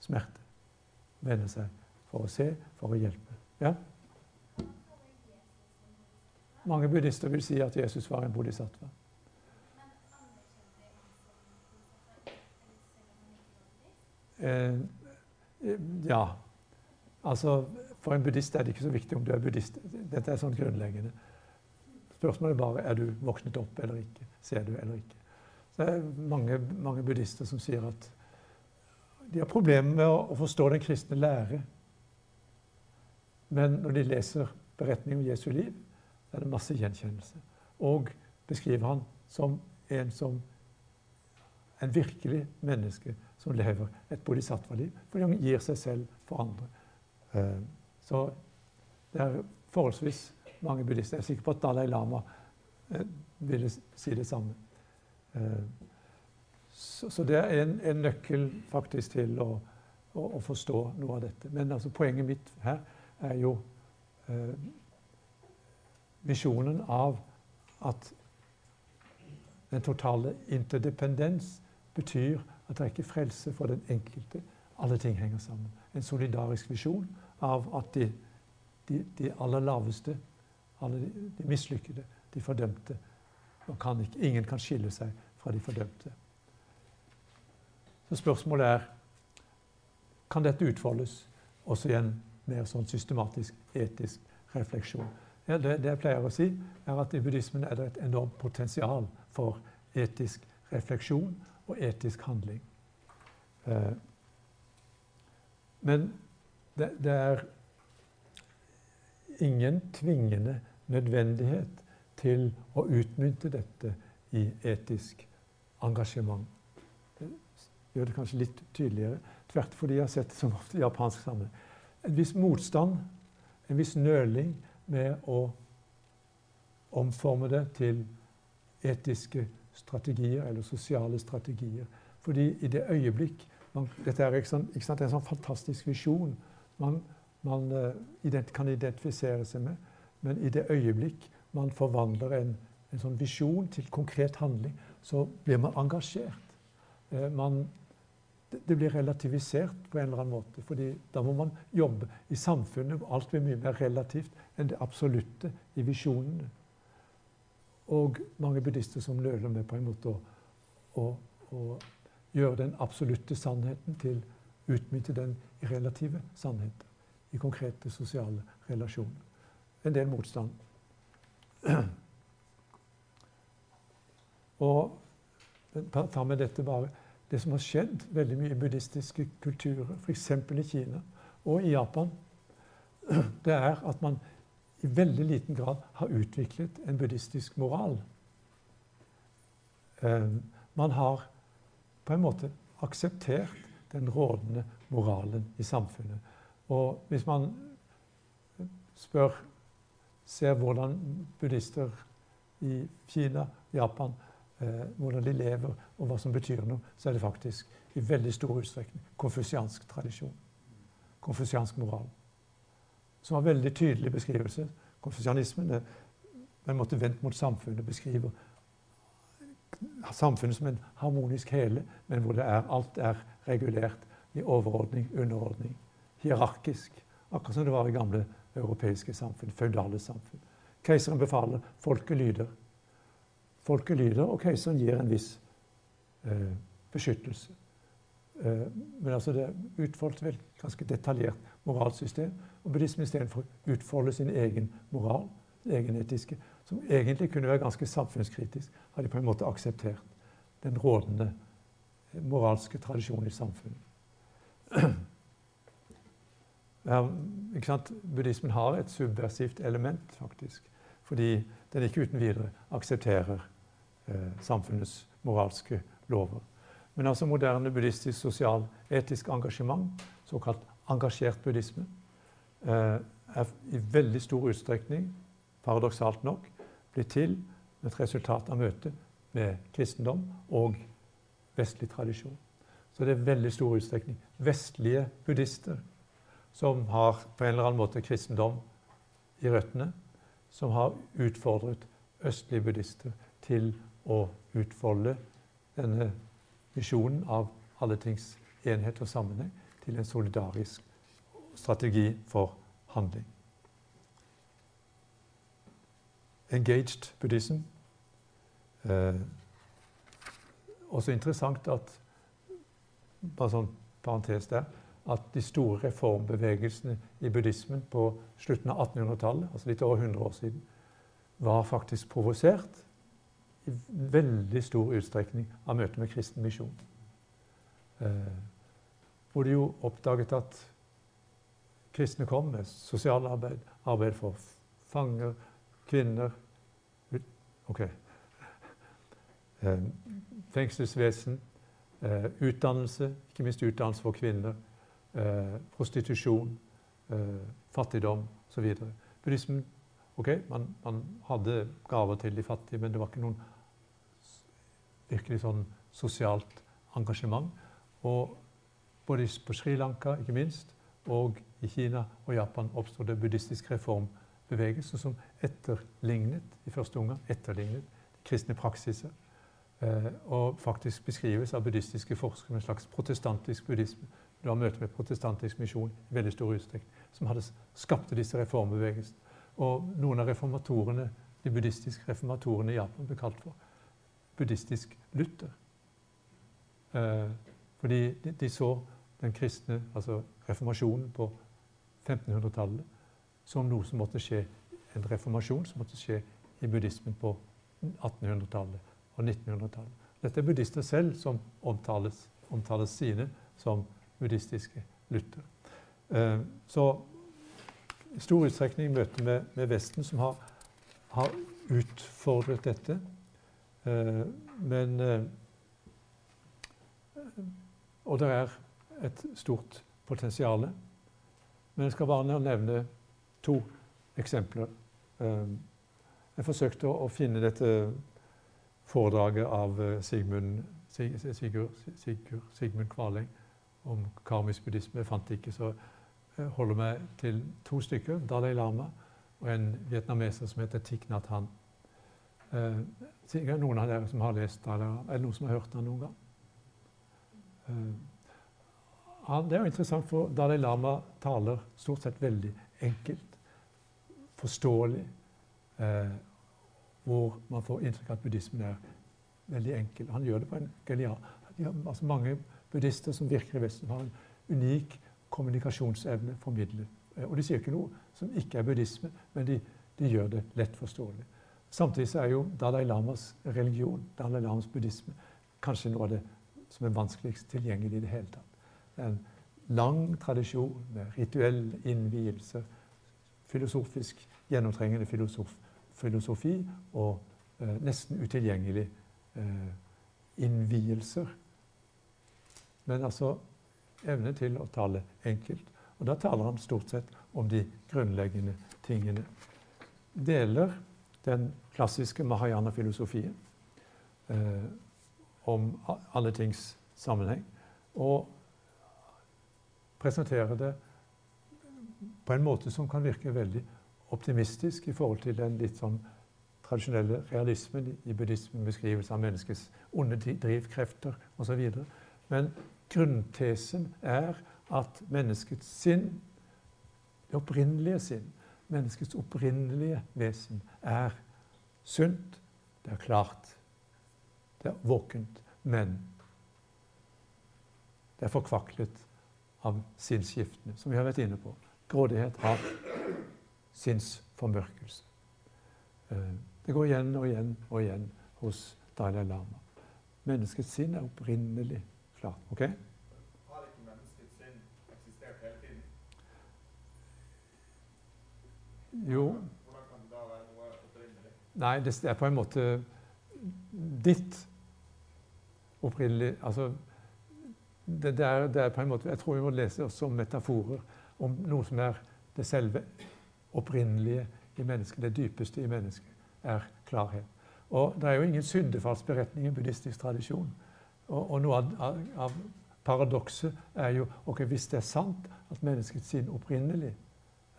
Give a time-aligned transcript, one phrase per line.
[0.00, 0.40] smerte.
[1.20, 1.68] Vender seg
[2.10, 3.38] for å se, for å hjelpe.
[3.60, 3.74] Ja?
[6.64, 8.88] Mange buddhister vil si at Jesus var en bodhisattva.
[14.44, 14.80] Eh,
[16.04, 16.24] ja.
[17.24, 17.64] Altså,
[18.04, 19.78] For en buddhist er det ikke så viktig om du er buddhist.
[20.12, 21.08] Dette er sånn grunnleggende.
[22.18, 24.26] Spørsmålet er bare er du våknet opp eller ikke.
[24.44, 25.16] Ser du eller ikke.
[25.72, 28.10] Så det er mange, mange buddhister som sier at
[29.32, 31.62] de har problemer med å, forstå den kristne lære.
[33.56, 35.72] Men når de leser beretningen om Jesu liv,
[36.32, 37.40] er det masse gjenkjennelse.
[37.80, 38.12] Og
[38.46, 39.02] beskriver han
[39.32, 39.56] som
[39.88, 40.38] en som
[41.82, 44.92] en virkelig menneske som lever et bodhisattva-liv.
[45.10, 46.68] Fordi han gir seg selv for andre.
[47.34, 47.60] Eh,
[48.00, 48.26] så
[49.12, 51.16] det er forholdsvis mange buddhister.
[51.16, 52.20] Jeg er sikker på at Dalai Lama
[52.90, 53.06] eh,
[53.38, 54.54] ville si det samme.
[55.34, 55.64] Eh,
[56.70, 59.60] så, det er en, en nøkkel faktisk til å,
[60.14, 61.50] å, å, forstå noe av dette.
[61.50, 62.80] Men altså, poenget mitt her
[63.20, 63.56] er jo
[64.28, 64.54] eh,
[66.22, 67.18] visjonen av
[67.84, 68.12] at
[69.70, 71.60] den totale interdependens
[71.94, 74.42] betyr at det er ikke frelse for den enkelte.
[74.78, 75.70] Alle ting henger sammen.
[75.94, 77.06] En solidarisk visjon
[77.40, 78.12] av at de,
[78.88, 80.16] de, de aller laveste,
[80.80, 82.98] alle de, de mislykkede, de fordømte
[83.80, 86.12] kan ikke, Ingen kan skille seg fra de fordømte.
[88.08, 88.86] Så spørsmålet er
[90.30, 91.28] kan dette utfoldes
[91.64, 92.10] også i en
[92.50, 94.20] mer sånn systematisk etisk
[94.54, 95.06] refleksjon.
[95.46, 96.48] Ja, det, det, jeg pleier å si,
[96.86, 99.60] er at i buddhismen er det et enormt potensial for
[99.94, 101.34] etisk refleksjon
[101.66, 102.60] og etisk handling.
[103.68, 103.92] Eh,
[105.84, 106.08] men
[106.78, 107.44] det, det, er
[109.40, 111.82] ingen tvingende nødvendighet
[112.16, 113.94] til å utmynte dette
[114.34, 115.26] i etisk
[115.84, 116.46] engasjement.
[117.18, 117.28] Det
[117.94, 119.18] gjør det kanskje litt tydeligere.
[119.52, 121.52] Tvert fordi jeg har sett det som ofte i japansk sammenheng.
[122.04, 122.96] En viss motstand,
[123.68, 124.54] en viss nøling
[124.86, 125.46] med å
[126.94, 128.04] omforme det til
[128.84, 131.86] etiske strategier eller sosiale strategier.
[132.20, 136.36] Fordi i det øyeblikk man, Dette er ikke sant, ikke sant, en sånn fantastisk visjon
[136.78, 137.00] man,
[137.42, 137.68] man
[138.24, 139.76] ident kan identifisere seg med.
[140.24, 142.56] Men i det øyeblikk man forvandler en,
[142.92, 146.54] en sånn visjon til konkret handling, så blir man engasjert.
[147.12, 147.64] Eh, man,
[148.50, 150.62] det, blir relativisert på en eller annen måte.
[150.62, 154.80] fordi da må man jobbe i samfunnet hvor alt blir mye mer relativt enn det
[154.80, 156.48] absolutte i visjonene.
[157.94, 160.20] Og mange buddhister som nøler med på en måte å,
[160.96, 161.08] å,
[161.52, 161.78] å
[162.32, 164.22] gjøre den absolutte sannheten til
[164.66, 165.36] utmynte den
[165.70, 166.86] relative sannheter.
[167.32, 169.22] I konkrete sosiale relasjoner.
[169.84, 170.50] En del motstand.
[174.58, 174.98] Og
[175.92, 176.88] ta med dette bare
[177.30, 180.30] det som har skjedd veldig mye i buddhistiske kulturer, f.eks.
[180.30, 181.00] i Kina
[181.44, 182.10] og i Japan,
[183.44, 184.20] det er at man
[184.84, 187.96] i veldig liten grad har utviklet en buddhistisk moral.
[190.02, 190.42] Ehm,
[190.74, 191.26] man har
[192.04, 192.50] på en måte
[192.82, 193.56] akseptert
[193.94, 196.18] den rådende moralen i samfunnet.
[196.68, 197.50] Og hvis man
[198.94, 199.44] spør
[200.26, 201.90] Ser hvordan buddhister
[202.60, 204.14] i Kina, Japan,
[204.60, 208.32] eh, hvordan de lever, og hva som betyr noe, så er det faktisk i veldig
[208.32, 210.32] stor utstrekning konfusiansk tradisjon.
[211.20, 212.08] Konfusiansk moral
[213.24, 214.66] som har veldig tydelig beskrivelse.
[215.00, 215.80] Konfusianismen er
[216.64, 218.30] på en måte vendt mot samfunnet, beskriver
[220.12, 225.76] samfunnet som en harmonisk hele, men hvor er, alt er regulert i overordning, underordning,
[226.22, 226.92] hierarkisk.
[227.30, 228.24] Akkurat som det var i gamle
[228.56, 230.40] europeiske samfunn, føydale samfunn.
[230.84, 232.46] Keiseren befaler, folket lyder.
[233.64, 235.38] Folket lyder, og keiseren gir en viss
[236.24, 236.50] eh,
[236.92, 237.52] beskyttelse.
[238.44, 238.66] Eh,
[239.00, 242.32] men altså det utfoldet vel ganske detaljert moralsystem.
[242.64, 245.28] Og buddhismen istedenfor utfolder sin egen moral,
[245.70, 250.02] egen etiske, som egentlig kunne være ganske samfunnskritisk, har de på en måte akseptert
[250.62, 251.32] den rådende
[252.22, 253.78] moralske tradisjonen i samfunnet.
[256.84, 257.08] Ja,
[258.16, 260.62] Buddhismen har et subversivt element, faktisk.
[261.02, 263.38] Fordi den ikke uten videre aksepterer
[264.08, 266.42] eh, samfunnets moralske lover.
[266.94, 271.86] Men altså moderne buddhistisk sosial-etisk engasjement, såkalt engasjert buddhisme,
[272.62, 272.98] eh,
[273.34, 275.08] er i veldig stor utstrekning,
[275.64, 276.50] paradoksalt nok,
[276.94, 277.36] blitt til
[277.84, 278.94] et resultat av møtet
[279.34, 280.22] med kristendom
[280.54, 280.76] og
[281.58, 282.36] vestlig tradisjon.
[282.94, 285.80] Så det er veldig stor utstrekning vestlige buddhister
[286.54, 288.60] som har på en eller annen måte kristendom
[289.42, 289.90] i røttene,
[290.50, 291.82] som har utfordret
[292.24, 293.72] østlige buddhister til
[294.06, 295.16] å utfolde
[295.76, 296.12] denne
[296.74, 297.50] visjonen av
[297.82, 299.50] alle tings enhet og sammenheng
[299.84, 300.82] til en solidarisk
[301.58, 302.54] strategi for
[302.94, 303.33] handling.
[306.54, 307.62] Engaged buddhism.
[308.84, 309.14] Eh,
[310.90, 311.90] også interessant at
[313.36, 313.68] bare sånn
[314.04, 314.64] parentes der,
[315.10, 318.06] at de store reformbevegelsene i buddhismen på
[318.40, 320.62] slutten av 1800-tallet, altså litt over 100 år siden,
[321.44, 322.84] var faktisk provosert
[323.66, 323.72] i
[324.12, 326.72] veldig stor utstrekning av møtet med kristen misjon.
[328.04, 328.36] Eh,
[329.32, 330.60] hvor de jo oppdaget at
[331.94, 334.38] kristne kom med sosialarbeid, arbeid for
[334.92, 335.34] fanger,
[335.88, 336.30] kvinner
[337.68, 337.80] Ok.
[339.62, 339.78] Eh,
[340.50, 341.40] fengselsvesen,
[342.02, 344.54] eh, utdannelse, ikke minst utdannelse for kvinner,
[345.14, 346.58] eh, prostitusjon,
[347.70, 348.74] fattigdom osv.
[349.22, 349.64] Buddhismen
[350.16, 353.40] Ok, man, man, hadde gaver til de fattige, men det var ikke noen
[355.10, 356.60] virkelig sånn sosialt
[356.94, 357.50] engasjement.
[358.06, 358.36] Og
[359.06, 360.70] både på Sri Lanka ikke minst,
[361.10, 363.72] og i Kina og Japan oppstod det buddhistisk
[364.50, 367.84] reformbevegelse som etterlignet i første omgang etterlignet
[368.24, 369.10] kristne praksiser.
[369.80, 374.06] Eh, og faktisk beskrives av buddhistiske forskere med en slags protestantisk buddhisme.
[374.44, 377.42] Du har møte med protestantisk misjon i veldig stor utstrekning, som hadde
[377.74, 379.18] skapte disse reformbevegelsene.
[379.56, 381.10] Og noen av reformatorene,
[381.44, 383.52] de buddhistiske reformatorene i Japan ble kalt for
[384.36, 385.50] buddhistisk Luther.
[386.94, 387.30] Eh,
[387.80, 388.78] fordi de, så
[389.20, 391.32] den kristne, altså reformasjonen på
[392.08, 392.84] 1500-tallet,
[393.44, 394.44] som noe som måtte skje,
[394.94, 396.20] en reformasjon som måtte skje
[396.62, 397.34] i buddhismen på
[397.82, 400.04] 1800-tallet og 1900-tallet.
[400.22, 403.28] Dette er buddhister selv som omtales, omtales sine
[403.60, 403.84] som
[404.18, 405.42] buddhistiske Luther.
[406.08, 406.86] Eh, så
[408.14, 410.36] i stor utstrekning møte med, med Vesten som har,
[411.16, 411.34] har,
[411.70, 412.98] utfordret dette.
[413.84, 414.24] Eh,
[414.58, 415.24] men eh,
[418.04, 418.50] Og det er
[419.02, 420.68] et stort potensial.
[421.74, 422.84] Men jeg skal bare nevne
[423.44, 423.58] to
[424.18, 424.66] eksempler.
[426.34, 427.68] Jeg forsøkte å finne dette
[428.90, 433.28] foredraget av eh, Sigmund, Sigurd, Sigurd, Sigmund Kvaleng
[433.84, 435.00] om karmisk buddhisme.
[435.00, 435.72] Jeg fant det ikke, så
[436.36, 438.20] jeg holder meg til to stykker.
[438.28, 438.88] Dalai Lama
[439.40, 441.48] og en vietnameser som heter Thich Nhat Han.
[442.52, 442.80] Eh,
[443.26, 445.04] sikkert noen av dere som har lest Dalai Lama.
[445.08, 446.16] Er det noen som har hørt han noen gang?
[447.68, 447.94] Eh,
[449.28, 452.52] han, det er jo interessant, for Dalai Lama taler stort sett veldig
[452.84, 453.33] enkelt,
[454.44, 455.02] forståelig.
[455.82, 456.14] Eh,
[457.04, 458.76] hvor man får inntrykk av at buddhismen er
[459.52, 460.10] veldig enkel.
[460.10, 461.16] Han gjør det på en genial
[461.58, 462.36] De har altså mange
[462.72, 464.12] buddhister som virker i Vesten, har en
[464.48, 466.86] unik kommunikasjonsevne formidlet.
[467.16, 469.60] Eh, og de sier ikke noe som ikke er buddhisme, men de,
[469.98, 471.26] de gjør det lett forståelig.
[471.70, 475.14] Samtidig så er jo Dalai Lamas religion, Dalai Lamas buddhisme,
[475.62, 476.20] kanskje noe av det
[476.70, 478.58] som er vanskeligst tilgjengelig i det hele tatt.
[478.96, 479.20] Det er en
[479.76, 482.64] lang tradisjon med rituell innvielse,
[483.50, 485.56] filosofisk gjennomtrengende filosof,
[485.94, 486.58] filosofi
[486.92, 487.20] og
[487.60, 488.88] eh, nesten utilgjengelige
[489.40, 489.72] eh,
[490.44, 491.26] innvielser.
[492.84, 493.34] Men altså
[494.04, 495.70] evne til å tale enkelt.
[495.98, 498.54] Og da taler han stort sett om de grunnleggende
[498.84, 499.24] tingene.
[500.14, 500.74] Deler
[501.24, 503.34] den klassiske mahayana-filosofien
[504.28, 504.66] eh,
[505.50, 505.70] om
[506.12, 507.44] alle tings sammenheng.
[507.94, 508.28] Og
[510.02, 510.74] presenterer det
[512.24, 513.62] på en måte som kan virke veldig
[514.14, 515.98] optimistisk i forhold til den litt sånn
[516.64, 521.60] tradisjonelle realismen i buddhismen, beskrivelse av menneskets onde drivkrefter osv.
[522.32, 522.48] Men
[522.92, 524.38] grunntesen er
[524.74, 526.08] at menneskets sinn,
[527.28, 528.32] det opprinnelige sinn,
[528.72, 531.12] menneskets opprinnelige vesen, er
[531.84, 532.40] sunt,
[532.84, 533.56] det er klart,
[534.62, 535.98] det er våkent, men
[538.20, 539.04] det er forkvaklet
[539.64, 541.52] av sinnsskiftene, som vi har vært inne på.
[541.92, 542.64] Grådighet, hat,
[543.74, 545.04] sinnsformørkelse.
[546.10, 546.32] Eh,
[546.66, 549.58] det går igjen og igjen og igjen hos Dalai Lama.
[550.24, 551.82] Menneskets sinn er opprinnelig
[552.20, 552.40] klart.
[552.50, 552.60] ok?
[552.60, 552.68] Har
[553.66, 554.56] ikke menneskets sinn
[554.94, 555.82] eksistert hele tiden?
[559.12, 559.26] Jo.
[559.66, 561.32] Hvordan kan det da være noe opprinnelig?
[561.54, 562.84] Nei, det er på en måte
[564.04, 564.48] ditt
[565.82, 566.72] opprinnelig Altså
[567.86, 570.12] det, det, er, det, er, på en måte Jeg tror vi må lese oss som
[570.16, 570.80] metaforer
[571.18, 572.00] om noe som er
[572.36, 572.80] det selve
[573.54, 576.12] opprinnelige i mennesket, det dypeste i mennesket,
[576.42, 577.24] er klarhet.
[577.70, 580.54] Og Det er jo ingen syndefallsberetning i buddhistisk tradisjon.
[581.08, 582.32] Og, og noe av, av,
[582.84, 586.92] paradokset er jo ok, hvis det er sant at menneskets sinn opprinnelig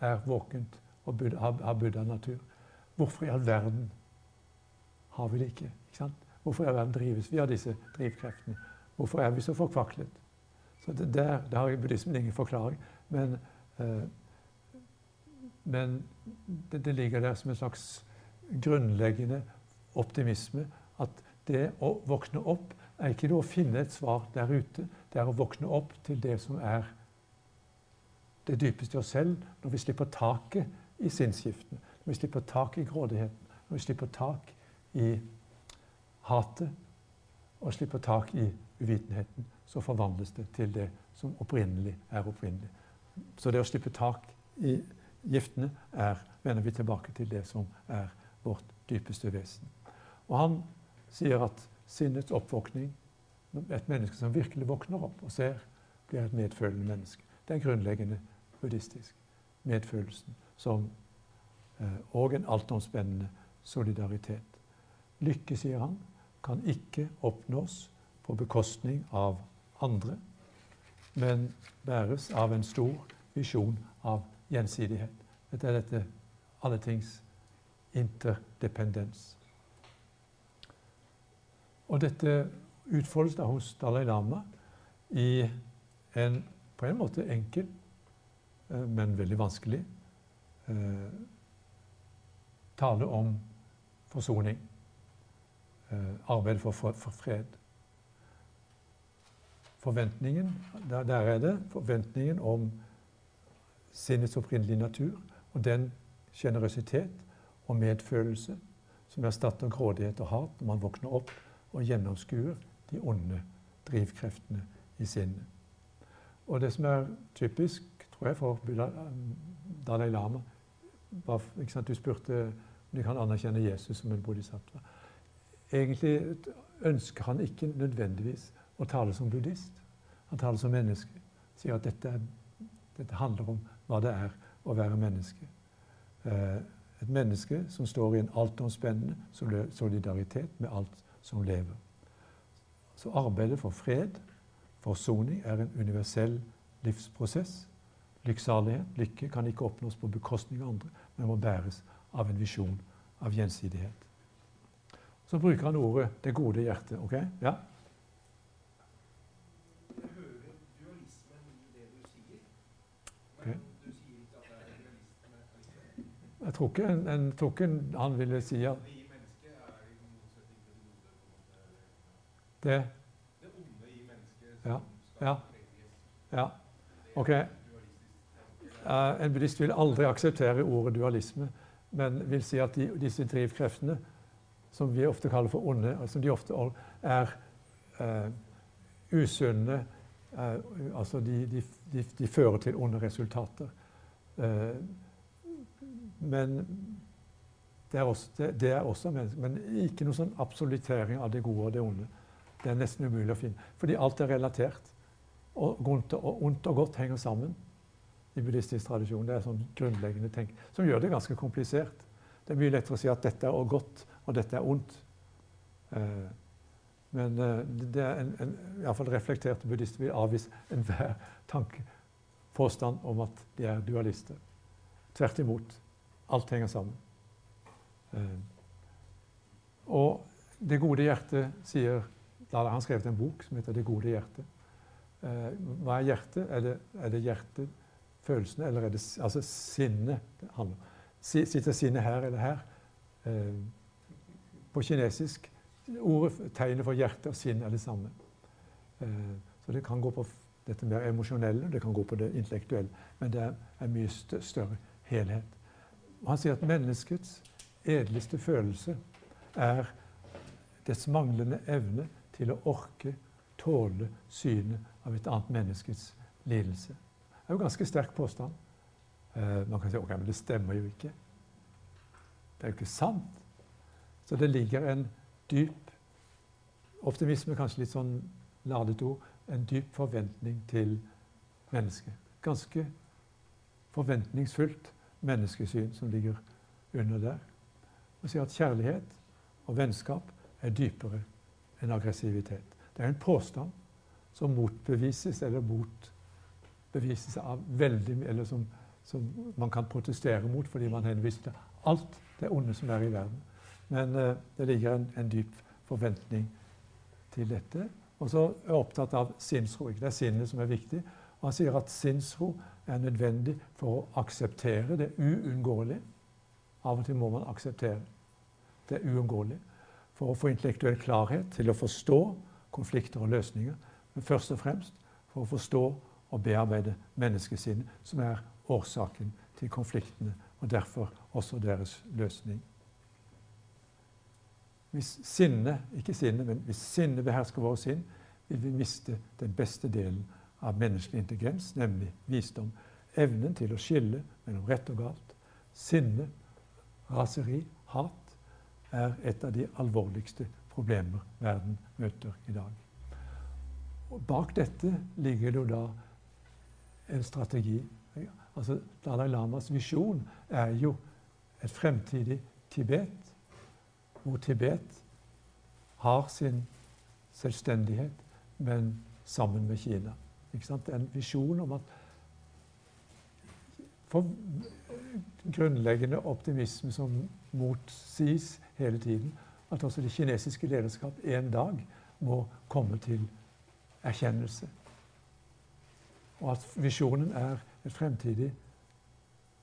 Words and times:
er 0.00 0.20
våkent 0.26 0.80
og 1.06 1.18
Buddha, 1.18 1.38
har, 1.38 1.52
har 1.62 1.74
Buddha-natur, 1.74 2.38
hvorfor 2.96 3.26
i 3.26 3.28
all 3.28 3.46
verden 3.46 3.90
har 5.08 5.28
vi 5.28 5.38
det 5.38 5.46
ikke? 5.46 5.64
ikke 5.64 5.98
sant? 5.98 6.14
Hvorfor 6.42 6.64
i 6.64 6.66
all 6.66 6.74
verden 6.74 6.94
drives 6.94 7.32
vi 7.32 7.38
av 7.38 7.48
disse 7.48 7.76
drivkreftene? 7.96 8.56
Hvorfor 8.96 9.20
er 9.20 9.30
vi 9.30 9.40
så 9.40 9.54
forkvaklet? 9.54 10.08
Så 10.84 10.92
det, 10.92 11.14
der, 11.14 11.40
det 11.50 11.58
har 11.58 11.76
buddhismen 11.76 12.16
ingen 12.16 12.32
forklaring. 12.32 12.80
Men 13.08 13.38
Eh, 13.78 14.02
men 15.66 15.98
det, 16.72 16.84
det, 16.84 16.94
ligger 16.94 17.20
der 17.20 17.34
som 17.34 17.50
en 17.50 17.56
slags 17.56 18.04
grunnleggende 18.62 19.42
optimisme 19.94 20.66
at 21.02 21.22
det 21.48 21.72
å 21.82 21.96
våkne 22.06 22.40
opp 22.46 22.74
er 22.98 23.12
ikke 23.12 23.28
det 23.28 23.36
å 23.36 23.44
finne 23.44 23.82
et 23.82 23.92
svar 23.92 24.28
der 24.34 24.50
ute. 24.50 24.86
Det 25.12 25.20
er 25.20 25.28
å 25.28 25.34
våkne 25.36 25.68
opp 25.68 25.92
til 26.06 26.20
det 26.22 26.38
som 26.40 26.60
er 26.62 26.86
det 28.46 28.60
dypeste 28.60 28.96
i 28.96 29.00
oss 29.00 29.10
selv, 29.10 29.42
når 29.62 29.74
vi 29.74 29.78
slipper 29.82 30.08
taket 30.14 31.02
i 31.02 31.10
sinnsskiftene, 31.10 31.80
når 32.04 32.12
vi 32.12 32.18
slipper 32.20 32.46
tak 32.46 32.78
i 32.78 32.86
grådigheten, 32.86 33.50
når 33.68 33.76
vi 33.76 33.82
slipper 33.82 34.06
tak 34.14 34.52
i 34.94 35.08
hatet 36.30 36.70
og 37.60 37.74
slipper 37.74 37.98
tak 37.98 38.34
i 38.34 38.46
uvitenheten, 38.80 39.46
så 39.66 39.80
forvandles 39.80 40.30
det 40.30 40.46
til 40.54 40.74
det 40.74 40.86
som 41.14 41.34
opprinnelig 41.40 41.96
er 42.10 42.28
opprinnelig. 42.28 42.70
Så 43.36 43.50
det 43.50 43.60
å 43.60 43.66
slippe 43.66 43.90
tak 43.90 44.28
i 44.62 44.76
giftene 45.30 45.70
er, 45.92 46.20
vender 46.42 46.62
vi 46.62 46.70
tilbake 46.70 47.12
til 47.12 47.30
det 47.30 47.46
som 47.46 47.66
er 47.88 48.08
vårt 48.44 48.64
dypeste 48.90 49.32
vesen. 49.32 49.68
Og 50.28 50.38
han 50.38 50.56
sier 51.10 51.42
at 51.44 51.68
sinnets 51.86 52.34
oppvåkning, 52.34 52.90
et 53.70 53.88
menneske 53.88 54.16
som 54.16 54.34
virkelig 54.34 54.68
våkner 54.68 55.04
opp 55.08 55.22
og 55.24 55.32
ser, 55.32 55.58
blir 56.08 56.26
et 56.26 56.34
medfølende 56.36 56.86
menneske. 56.86 57.22
Det 57.48 57.56
er 57.56 57.62
grunnleggende 57.64 58.20
buddhistisk. 58.60 59.14
Medfølelsen 59.62 60.36
som 60.56 60.90
eh, 61.80 61.98
og 62.12 62.34
en 62.34 62.44
altomspennende 62.48 63.28
solidaritet. 63.64 64.60
Lykke, 65.20 65.56
sier 65.56 65.78
han, 65.78 65.98
kan 66.44 66.62
ikke 66.66 67.08
oppnås 67.22 67.90
på 68.22 68.34
bekostning 68.34 69.06
av 69.12 69.38
andre, 69.82 70.16
men 71.14 71.48
bæres 71.86 72.30
av 72.30 72.52
en 72.52 72.62
stor 72.62 72.94
visjon 73.34 73.78
av 74.04 74.22
gjensidighet. 74.50 75.24
Dette 75.50 75.68
er 75.68 75.80
dette 75.80 76.02
alle 76.64 76.78
tings 76.82 77.22
interdependens. 77.96 79.36
Og 81.88 82.00
dette 82.02 82.36
utfoldes 82.92 83.36
da 83.38 83.46
hos 83.46 83.74
Dalai 83.80 84.04
Lama 84.04 84.42
i 85.10 85.46
en 86.16 86.42
på 86.76 86.86
en 86.86 86.98
måte 86.98 87.24
enkel, 87.32 87.66
eh, 88.68 88.88
men 88.88 89.18
veldig 89.18 89.38
vanskelig 89.38 89.78
eh, 90.68 91.12
tale 92.76 93.06
om 93.06 93.30
forsoning. 94.12 94.58
Eh, 95.90 96.14
arbeid 96.28 96.58
for, 96.58 96.70
for, 96.72 97.10
fred. 97.10 97.46
Forventningen, 99.78 100.50
der, 100.90 101.02
der 101.02 101.16
er 101.16 101.38
det 101.38 101.54
forventningen 101.70 102.38
om 102.38 102.72
sinnets 103.96 104.36
opprinnelige 104.36 104.78
natur 104.78 105.16
og 105.52 105.64
den 105.64 105.90
sjenerøsitet 106.36 107.24
og 107.66 107.76
medfølelse 107.76 108.56
som 109.08 109.24
erstatter 109.24 109.68
grådighet 109.72 110.20
og 110.20 110.28
hat 110.28 110.60
når 110.60 110.66
man 110.66 110.82
våkner 110.82 111.14
opp 111.16 111.30
og 111.72 111.84
gjennomskuer 111.84 112.54
de 112.90 113.00
onde 113.00 113.40
drivkreftene 113.88 114.62
i 114.98 115.06
sinnet. 115.06 115.44
Og 116.46 116.60
det 116.60 116.72
som 116.72 116.84
er 116.84 117.06
typisk, 117.34 117.82
tror 118.12 118.28
jeg, 118.28 118.36
for 118.36 118.60
Dalai 119.86 120.10
Lama 120.10 120.40
var, 121.26 121.42
Du 121.86 121.94
spurte 121.94 122.52
om 122.92 122.98
du 122.98 123.02
kan 123.02 123.18
anerkjenne 123.18 123.60
Jesus 123.60 123.96
som 123.96 124.12
en 124.12 124.22
bodhisattva. 124.22 124.80
Egentlig 125.72 126.36
ønsker 126.80 127.24
han 127.24 127.40
ikke 127.40 127.66
nødvendigvis 127.66 128.52
å 128.78 128.84
tale 128.84 129.14
som 129.14 129.30
buddhist. 129.30 129.72
Han 130.30 130.38
taler 130.38 130.58
som 130.58 130.70
menneske. 130.70 131.20
Sier 131.56 131.74
at 131.74 131.84
dette, 131.84 132.20
dette 132.96 133.14
handler 133.14 133.48
om 133.48 133.60
hva 133.86 134.00
det 134.00 134.12
er 134.12 134.32
å 134.64 134.74
være 134.74 134.96
menneske. 134.96 135.48
Eh, 136.24 136.58
et 137.02 137.08
menneske 137.08 137.64
som 137.68 137.86
står 137.86 138.14
i 138.14 138.18
en 138.24 138.30
altomspennende 138.36 139.16
solidaritet 139.70 140.60
med 140.60 140.70
alt 140.72 141.04
som 141.22 141.42
lever. 141.42 141.76
Så 142.96 143.12
arbeidet 143.12 143.58
for 143.58 143.70
fred, 143.70 144.16
forsoning, 144.80 145.42
er 145.44 145.60
en 145.60 145.70
universell 145.78 146.40
livsprosess. 146.82 147.68
Lykksalighet, 148.24 148.84
lykke, 148.96 149.28
kan 149.28 149.46
ikke 149.46 149.64
oppnås 149.64 149.94
på 149.94 150.08
bekostning 150.08 150.62
av 150.62 150.68
andre, 150.68 150.88
men 151.16 151.26
må 151.26 151.36
bæres 151.36 151.82
av 152.12 152.30
en 152.30 152.40
visjon 152.40 152.80
av 153.20 153.34
gjensidighet. 153.34 154.06
Så 155.26 155.38
bruker 155.38 155.66
han 155.66 155.76
ordet 155.76 156.08
'det 156.24 156.34
gode 156.34 156.62
hjertet'. 156.62 156.98
ok? 157.04 157.12
Ja? 157.40 157.54
Jeg 166.46 166.54
tror 166.54 166.68
ikke, 166.68 166.88
en, 166.92 167.08
en, 167.08 167.32
tror 167.32 167.50
ikke 167.50 167.98
han 167.98 168.18
ville 168.18 168.40
si 168.40 168.64
at 168.64 168.76
Det 172.62 172.84
Ja. 174.66 174.78
Ja. 175.20 175.34
ja. 176.32 176.46
OK. 177.14 177.30
En 179.20 179.32
buddhist 179.32 179.60
vil 179.60 179.72
aldri 179.72 180.04
akseptere 180.04 180.62
ordet 180.62 180.94
dualisme, 180.94 181.48
men 181.90 182.30
vil 182.30 182.42
si 182.42 182.58
at 182.58 182.74
de, 182.74 182.88
disse 183.00 183.24
drivkreftene, 183.24 183.98
som 184.70 184.96
vi 184.96 185.06
ofte 185.06 185.28
kaller 185.28 185.48
for 185.50 185.66
onde, 185.66 185.96
som 186.06 186.22
de 186.22 186.30
ofte 186.30 186.54
er 187.02 187.30
uh, 188.00 188.32
usunne 189.12 189.86
uh, 190.32 190.54
Altså 190.98 191.20
de, 191.20 191.62
de, 191.92 192.04
de, 192.18 192.26
fører 192.26 192.56
til 192.58 192.76
onde 192.76 192.98
resultater. 193.02 193.68
Men 196.20 196.58
det 197.92 198.00
er, 198.00 198.04
også, 198.04 198.30
det, 198.38 198.48
det 198.60 198.72
er 198.72 198.80
også 198.80 199.10
mennesker. 199.14 199.40
Men 199.40 199.58
ikke 199.86 200.06
noe 200.06 200.16
sånn 200.16 200.34
absoluttering 200.42 201.20
av 201.22 201.30
det 201.32 201.42
gode 201.44 201.68
og 201.68 201.74
det 201.76 201.82
onde. 201.82 202.08
Det 202.62 202.72
er 202.72 202.78
nesten 202.78 203.06
umulig 203.06 203.34
å 203.34 203.38
finne. 203.38 203.68
Fordi 203.80 203.98
alt 204.00 204.20
er 204.20 204.32
relatert. 204.34 204.92
Og 205.56 205.88
ondt 205.88 206.16
og, 206.18 206.42
ondt 206.44 206.66
og 206.68 206.82
godt 206.82 206.98
henger 207.00 207.20
sammen 207.20 207.54
i 208.36 208.42
buddhistisk 208.44 208.88
tradisjon. 208.88 209.26
Det 209.28 209.36
er 209.36 209.44
sånn 209.44 209.62
grunnleggende 209.78 210.32
tenk 210.32 210.52
som 210.76 210.84
gjør 210.84 211.04
det 211.04 211.12
ganske 211.14 211.36
komplisert. 211.38 212.04
Det 212.44 212.54
er 212.54 212.60
mye 212.60 212.74
lettere 212.74 212.98
å 212.98 213.00
si 213.00 213.08
at 213.10 213.22
dette 213.24 213.48
er 213.48 213.70
godt, 213.70 214.04
og 214.26 214.36
dette 214.36 214.58
er 214.58 214.66
ondt. 214.66 214.92
Eh, 215.96 216.26
men 217.16 217.40
eh, 217.40 217.62
det 217.94 218.04
er 218.04 218.20
en, 218.20 218.34
en 218.44 218.52
iallfall 218.82 219.10
reflekterte 219.14 219.68
buddhister 219.70 220.04
vil 220.04 220.12
avvise 220.14 220.52
enhver 220.74 221.16
tanke, 221.50 221.82
påstand 222.56 223.00
om 223.08 223.24
at 223.24 223.42
de 223.56 223.66
er 223.72 223.82
dualister. 223.86 224.36
Tvert 225.16 225.40
imot. 225.40 225.74
Alt 226.28 226.50
henger 226.50 226.66
sammen. 226.66 226.94
Eh, 228.12 228.38
og 229.86 230.22
Det 230.58 230.78
gode 230.80 231.04
hjertet 231.04 231.52
sier 231.68 231.98
Da 232.48 232.62
har 232.62 232.70
han 232.72 232.80
skrevet 232.80 233.06
en 233.10 233.16
bok 233.18 233.42
som 233.44 233.58
heter 233.58 233.74
Det 233.76 233.84
gode 233.84 234.08
hjertet. 234.08 234.44
Eh, 235.22 235.50
hva 235.84 235.98
er 235.98 236.06
hjertet? 236.10 236.46
Er 236.50 236.60
det, 236.64 236.76
er 237.02 237.12
det 237.12 237.20
hjertet, 237.22 237.68
følelsene, 238.26 238.66
eller 238.66 238.86
er 238.86 238.94
det 238.94 239.02
altså 239.22 239.42
sinnet 239.42 240.46
Sitter 241.20 241.72
sinnet 241.72 242.02
her 242.02 242.24
eller 242.28 242.38
her? 242.38 242.64
Eh, 243.26 243.58
på 244.72 244.82
kinesisk 244.82 245.50
ordet, 246.00 246.52
Tegnet 246.54 246.84
for 246.84 246.96
hjerte 246.96 247.30
og 247.30 247.36
sinn 247.36 247.62
er 247.62 247.70
det 247.70 247.80
samme. 247.80 248.10
Så 249.64 249.72
det 249.72 249.84
kan 249.84 250.00
gå 250.00 250.10
på 250.10 250.24
dette 250.66 250.86
mer 250.86 251.06
emosjonelle, 251.08 251.70
det 251.72 251.80
kan 251.82 251.92
gå 251.92 252.02
på 252.02 252.16
det 252.16 252.32
intellektuelle. 252.34 252.88
Men 253.18 253.32
det 253.32 253.42
er 253.42 253.54
en 253.80 253.92
mye 253.92 254.08
større 254.40 254.76
helhet. 255.08 255.55
Han 256.26 256.38
sier 256.38 256.56
at 256.56 256.62
menneskets 256.66 257.42
edleste 257.84 258.38
følelse 258.38 258.96
er 259.56 259.86
dets 260.86 261.06
manglende 261.08 261.60
evne 261.66 262.08
til 262.36 262.52
å 262.52 262.60
orke, 262.70 263.14
tåle 263.58 264.08
synet 264.28 265.06
av 265.06 265.14
et 265.16 265.26
annet 265.26 265.50
menneskets 265.50 266.10
lidelse. 266.44 266.92
Det 266.92 267.48
er 267.48 267.54
jo 267.54 267.62
ganske 267.62 267.86
sterk 267.86 268.14
påstand. 268.14 268.52
Eh, 269.34 269.62
man 269.68 269.80
kan 269.80 269.90
si 269.90 269.98
ok, 269.98 270.12
men 270.16 270.26
det 270.26 270.36
stemmer 270.36 270.78
jo 270.78 270.86
ikke. 270.90 271.12
Det 272.56 272.66
er 272.66 272.72
jo 272.72 272.76
ikke 272.76 272.90
sant. 272.90 273.42
Så 274.26 274.36
det 274.36 274.50
ligger 274.50 274.88
en 274.92 275.06
dyp 275.50 275.82
Optimisme 277.06 277.54
kanskje 277.54 277.84
litt 277.84 277.92
sånn 277.92 278.16
ladet 278.66 279.02
ord. 279.06 279.20
En 279.52 279.62
dyp 279.68 279.92
forventning 279.94 280.56
til 280.66 280.96
mennesket. 281.70 282.14
Ganske 282.42 282.82
forventningsfullt 283.94 284.90
menneskesyn 285.20 285.92
som 285.94 286.10
ligger 286.10 286.34
under 286.94 287.18
der. 287.18 287.38
Og 288.22 288.30
sier 288.30 288.42
at 288.42 288.54
kjærlighet 288.54 289.16
og 289.66 289.76
vennskap 289.76 290.32
er 290.62 290.74
dypere 290.74 291.20
enn 291.82 291.92
aggressivitet. 291.92 292.76
Det 292.96 293.04
er 293.04 293.12
en 293.12 293.20
påstand 293.20 293.70
som 294.36 294.54
motbevises 294.56 295.42
eller 295.42 295.60
motbevises 295.64 297.36
av 297.36 297.62
veldig 297.78 298.22
Eller 298.26 298.44
som, 298.44 298.66
som, 299.04 299.52
man 299.56 299.70
kan 299.70 299.84
protestere 299.84 300.42
mot 300.48 300.68
fordi 300.68 300.88
man 300.88 301.04
henviser 301.04 301.42
til 301.42 301.52
alt 301.84 302.20
det 302.40 302.50
onde 302.50 302.74
som 302.74 302.90
er 302.90 303.02
i 303.02 303.12
verden. 303.12 303.42
Men 303.88 304.14
uh, 304.14 304.36
det 304.56 304.66
ligger 304.66 304.94
en, 304.94 305.12
en, 305.16 305.28
dyp 305.28 305.52
forventning 305.84 306.50
til 307.30 307.50
dette. 307.50 307.88
Og 308.18 308.30
så 308.30 308.38
er 308.38 308.54
jeg 308.66 308.74
opptatt 308.74 309.14
av 309.14 309.32
sinnsro. 309.38 309.88
Det 309.88 310.02
er 310.02 310.10
sinnet 310.10 310.48
som 310.48 310.60
er 310.60 310.70
viktig. 310.70 311.02
Og 311.40 311.48
Han 311.48 311.52
sier 311.52 311.76
at 311.76 311.90
sinnsro 311.90 312.54
er 312.86 312.98
nødvendig 312.98 313.56
for 313.74 313.98
å 313.98 314.20
akseptere 314.20 314.96
det 314.96 315.12
uunngåelige. 315.18 316.00
Av 316.84 316.98
og 316.98 317.06
til 317.06 317.18
må 317.18 317.30
man 317.30 317.46
akseptere 317.50 318.00
det 318.88 319.00
uunngåelige 319.02 319.60
for 320.16 320.32
å 320.32 320.36
få 320.38 320.48
intellektuell 320.52 320.96
klarhet 321.00 321.50
til 321.52 321.70
å 321.70 321.76
forstå 321.76 322.20
konflikter 322.72 323.20
og 323.20 323.32
løsninger. 323.34 323.74
Men 324.14 324.24
først 324.24 324.52
og 324.54 324.60
fremst 324.62 324.94
for 325.32 325.42
å 325.42 325.50
forstå 325.50 325.82
og 326.30 326.42
bearbeide 326.42 326.94
menneskesinnet, 327.14 327.86
som 328.04 328.22
er 328.24 328.40
årsaken 328.68 329.32
til 329.58 329.70
konfliktene, 329.70 330.34
og 330.60 330.70
derfor 330.70 331.12
også 331.32 331.58
deres 331.58 332.04
løsning. 332.16 332.62
Hvis 334.90 335.18
sinne, 335.22 335.80
ikke 335.96 336.14
sinne, 336.14 336.44
men 336.44 336.62
hvis 336.64 336.80
sinne 336.80 337.22
behersker 337.22 337.62
våre 337.62 337.76
sinn, 337.76 338.04
vil 338.48 338.62
vi 338.62 338.70
miste 338.70 339.18
den 339.40 339.52
beste 339.54 339.88
delen 339.92 340.24
av 340.60 340.78
menneskelig 340.78 341.18
intelligens, 341.18 341.74
nemlig 341.76 342.12
visdom. 342.26 342.72
Evnen 343.16 343.54
til 343.54 343.72
å 343.72 343.80
skille 343.80 344.22
mellom 344.44 344.64
rett 344.68 344.90
og 344.92 345.00
galt. 345.00 345.34
Sinne, 345.76 346.28
raseri, 347.10 347.62
hat 347.92 348.36
er 348.92 349.14
et 349.24 349.44
av 349.44 349.52
de 349.52 349.66
alvorligste 349.80 350.46
problemer 350.72 351.24
verden 351.40 351.78
møter 351.96 352.32
i 352.48 352.52
dag. 352.52 352.72
Og 354.10 354.22
bak 354.26 354.56
dette 354.56 354.92
ligger 355.16 355.50
det 355.50 355.60
jo 355.60 355.68
da 355.70 355.84
en 357.16 357.22
strategi. 357.22 357.80
Altså 358.56 358.78
Dalai 359.04 359.28
Lamas 359.28 359.70
visjon 359.72 360.22
er 360.48 360.72
jo 360.80 360.94
et 361.62 361.70
fremtidig 361.70 362.40
Tibet, 362.70 363.34
hvor 364.22 364.36
Tibet 364.36 365.02
har 365.96 366.28
sin 366.28 366.66
selvstendighet, 367.32 368.12
men 368.58 369.04
sammen 369.24 369.68
med 369.68 369.76
Kina. 369.76 370.12
Ikke 370.56 370.66
sant? 370.66 370.88
En 370.88 371.08
visjon 371.14 371.60
om 371.60 371.76
at 371.76 371.94
For 374.06 374.22
grunnleggende 375.52 376.20
optimisme 376.30 376.92
som 376.94 377.16
motsies 377.52 378.60
hele 378.78 379.00
tiden, 379.02 379.32
at 379.70 379.84
også 379.84 380.00
det 380.00 380.12
kinesiske 380.14 380.66
lederskap 380.66 381.18
en 381.24 381.50
dag 381.50 381.80
må 382.20 382.46
komme 382.68 382.98
til 383.02 383.24
erkjennelse. 384.02 384.68
Og 386.40 386.52
at 386.52 386.68
visjonen 386.76 387.32
er 387.32 387.58
et 387.84 387.92
fremtidig 387.92 388.52